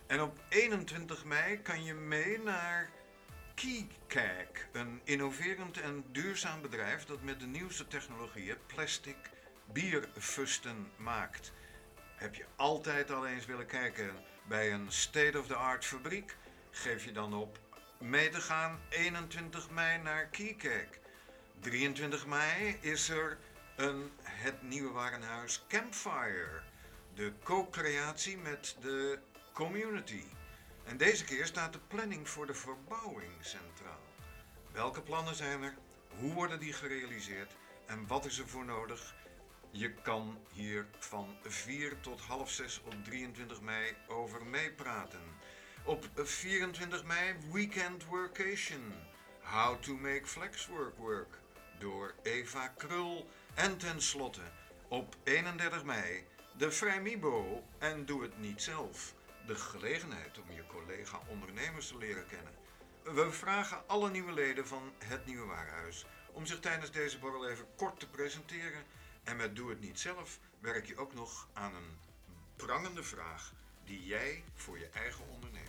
En 0.07 0.21
op 0.21 0.39
21 0.49 1.25
mei 1.25 1.61
kan 1.61 1.83
je 1.83 1.93
mee 1.93 2.39
naar 2.39 2.89
KeyCag, 3.55 4.67
een 4.71 5.01
innoverend 5.03 5.79
en 5.79 6.03
duurzaam 6.11 6.61
bedrijf 6.61 7.05
dat 7.05 7.21
met 7.21 7.39
de 7.39 7.47
nieuwste 7.47 7.87
technologieën 7.87 8.57
plastic 8.65 9.17
bierfusten 9.73 10.91
maakt. 10.95 11.51
Heb 12.15 12.35
je 12.35 12.45
altijd 12.55 13.11
al 13.11 13.27
eens 13.27 13.45
willen 13.45 13.65
kijken 13.65 14.11
bij 14.47 14.73
een 14.73 14.91
state-of-the-art 14.91 15.85
fabriek? 15.85 16.35
Geef 16.81 17.05
je 17.05 17.11
dan 17.11 17.33
op 17.33 17.59
mee 17.97 18.29
te 18.29 18.41
gaan 18.41 18.79
21 18.89 19.69
mei 19.69 20.01
naar 20.01 20.25
KeyCag. 20.25 20.87
23 21.59 22.25
mei 22.25 22.77
is 22.81 23.09
er 23.09 23.37
een 23.75 24.11
Het 24.21 24.61
Nieuwe 24.61 24.91
Warenhuis 24.91 25.65
Campfire. 25.67 26.61
De 27.13 27.33
co-creatie 27.43 28.37
met 28.37 28.75
de 28.81 29.19
community. 29.53 30.23
En 30.83 30.97
deze 30.97 31.23
keer 31.23 31.45
staat 31.45 31.73
de 31.73 31.79
planning 31.79 32.29
voor 32.29 32.45
de 32.45 32.53
verbouwing 32.53 33.33
centraal. 33.39 34.03
Welke 34.71 35.01
plannen 35.01 35.35
zijn 35.35 35.63
er? 35.63 35.77
Hoe 36.19 36.33
worden 36.33 36.59
die 36.59 36.73
gerealiseerd? 36.73 37.55
En 37.85 38.07
wat 38.07 38.25
is 38.25 38.39
er 38.39 38.47
voor 38.47 38.65
nodig? 38.65 39.15
Je 39.71 39.93
kan 39.93 40.37
hier 40.53 40.87
van 40.99 41.37
4 41.43 41.99
tot 41.99 42.21
half 42.21 42.49
6 42.49 42.81
op 42.85 43.03
23 43.03 43.61
mei 43.61 43.95
over 44.07 44.45
meepraten. 44.45 45.38
Op 45.83 46.09
24 46.15 47.03
mei 47.03 47.35
Weekend 47.51 48.05
Workation. 48.05 48.93
How 49.41 49.81
to 49.81 49.95
make 49.95 50.21
flexwork 50.25 50.97
work. 50.97 51.39
Door 51.79 52.13
Eva 52.23 52.67
Krul. 52.67 53.29
En 53.53 53.77
tenslotte 53.77 54.41
op 54.87 55.15
31 55.23 55.83
mei 55.83 56.25
de 56.57 56.71
Vrijmibo 56.71 57.63
en 57.77 58.05
doe 58.05 58.21
het 58.21 58.39
niet 58.39 58.61
zelf. 58.61 59.13
De 59.47 59.55
gelegenheid 59.55 60.39
om 60.39 60.51
je 60.51 60.67
collega 60.67 61.19
ondernemers 61.27 61.87
te 61.87 61.97
leren 61.97 62.25
kennen. 62.27 62.53
We 63.03 63.31
vragen 63.31 63.87
alle 63.87 64.09
nieuwe 64.09 64.31
leden 64.31 64.67
van 64.67 64.91
het 64.97 65.25
Nieuwe 65.25 65.45
Warenhuis 65.45 66.05
om 66.31 66.45
zich 66.45 66.59
tijdens 66.59 66.91
deze 66.91 67.19
borrel 67.19 67.49
even 67.49 67.65
kort 67.75 67.99
te 67.99 68.09
presenteren. 68.09 68.83
En 69.23 69.37
met 69.37 69.55
Doe 69.55 69.69
het 69.69 69.79
niet 69.79 69.99
zelf 69.99 70.39
werk 70.59 70.85
je 70.85 70.97
ook 70.97 71.13
nog 71.13 71.47
aan 71.53 71.75
een 71.75 71.97
prangende 72.55 73.03
vraag 73.03 73.53
die 73.85 74.05
jij 74.05 74.43
voor 74.53 74.79
je 74.79 74.89
eigen 74.93 75.27
onderneming 75.29 75.68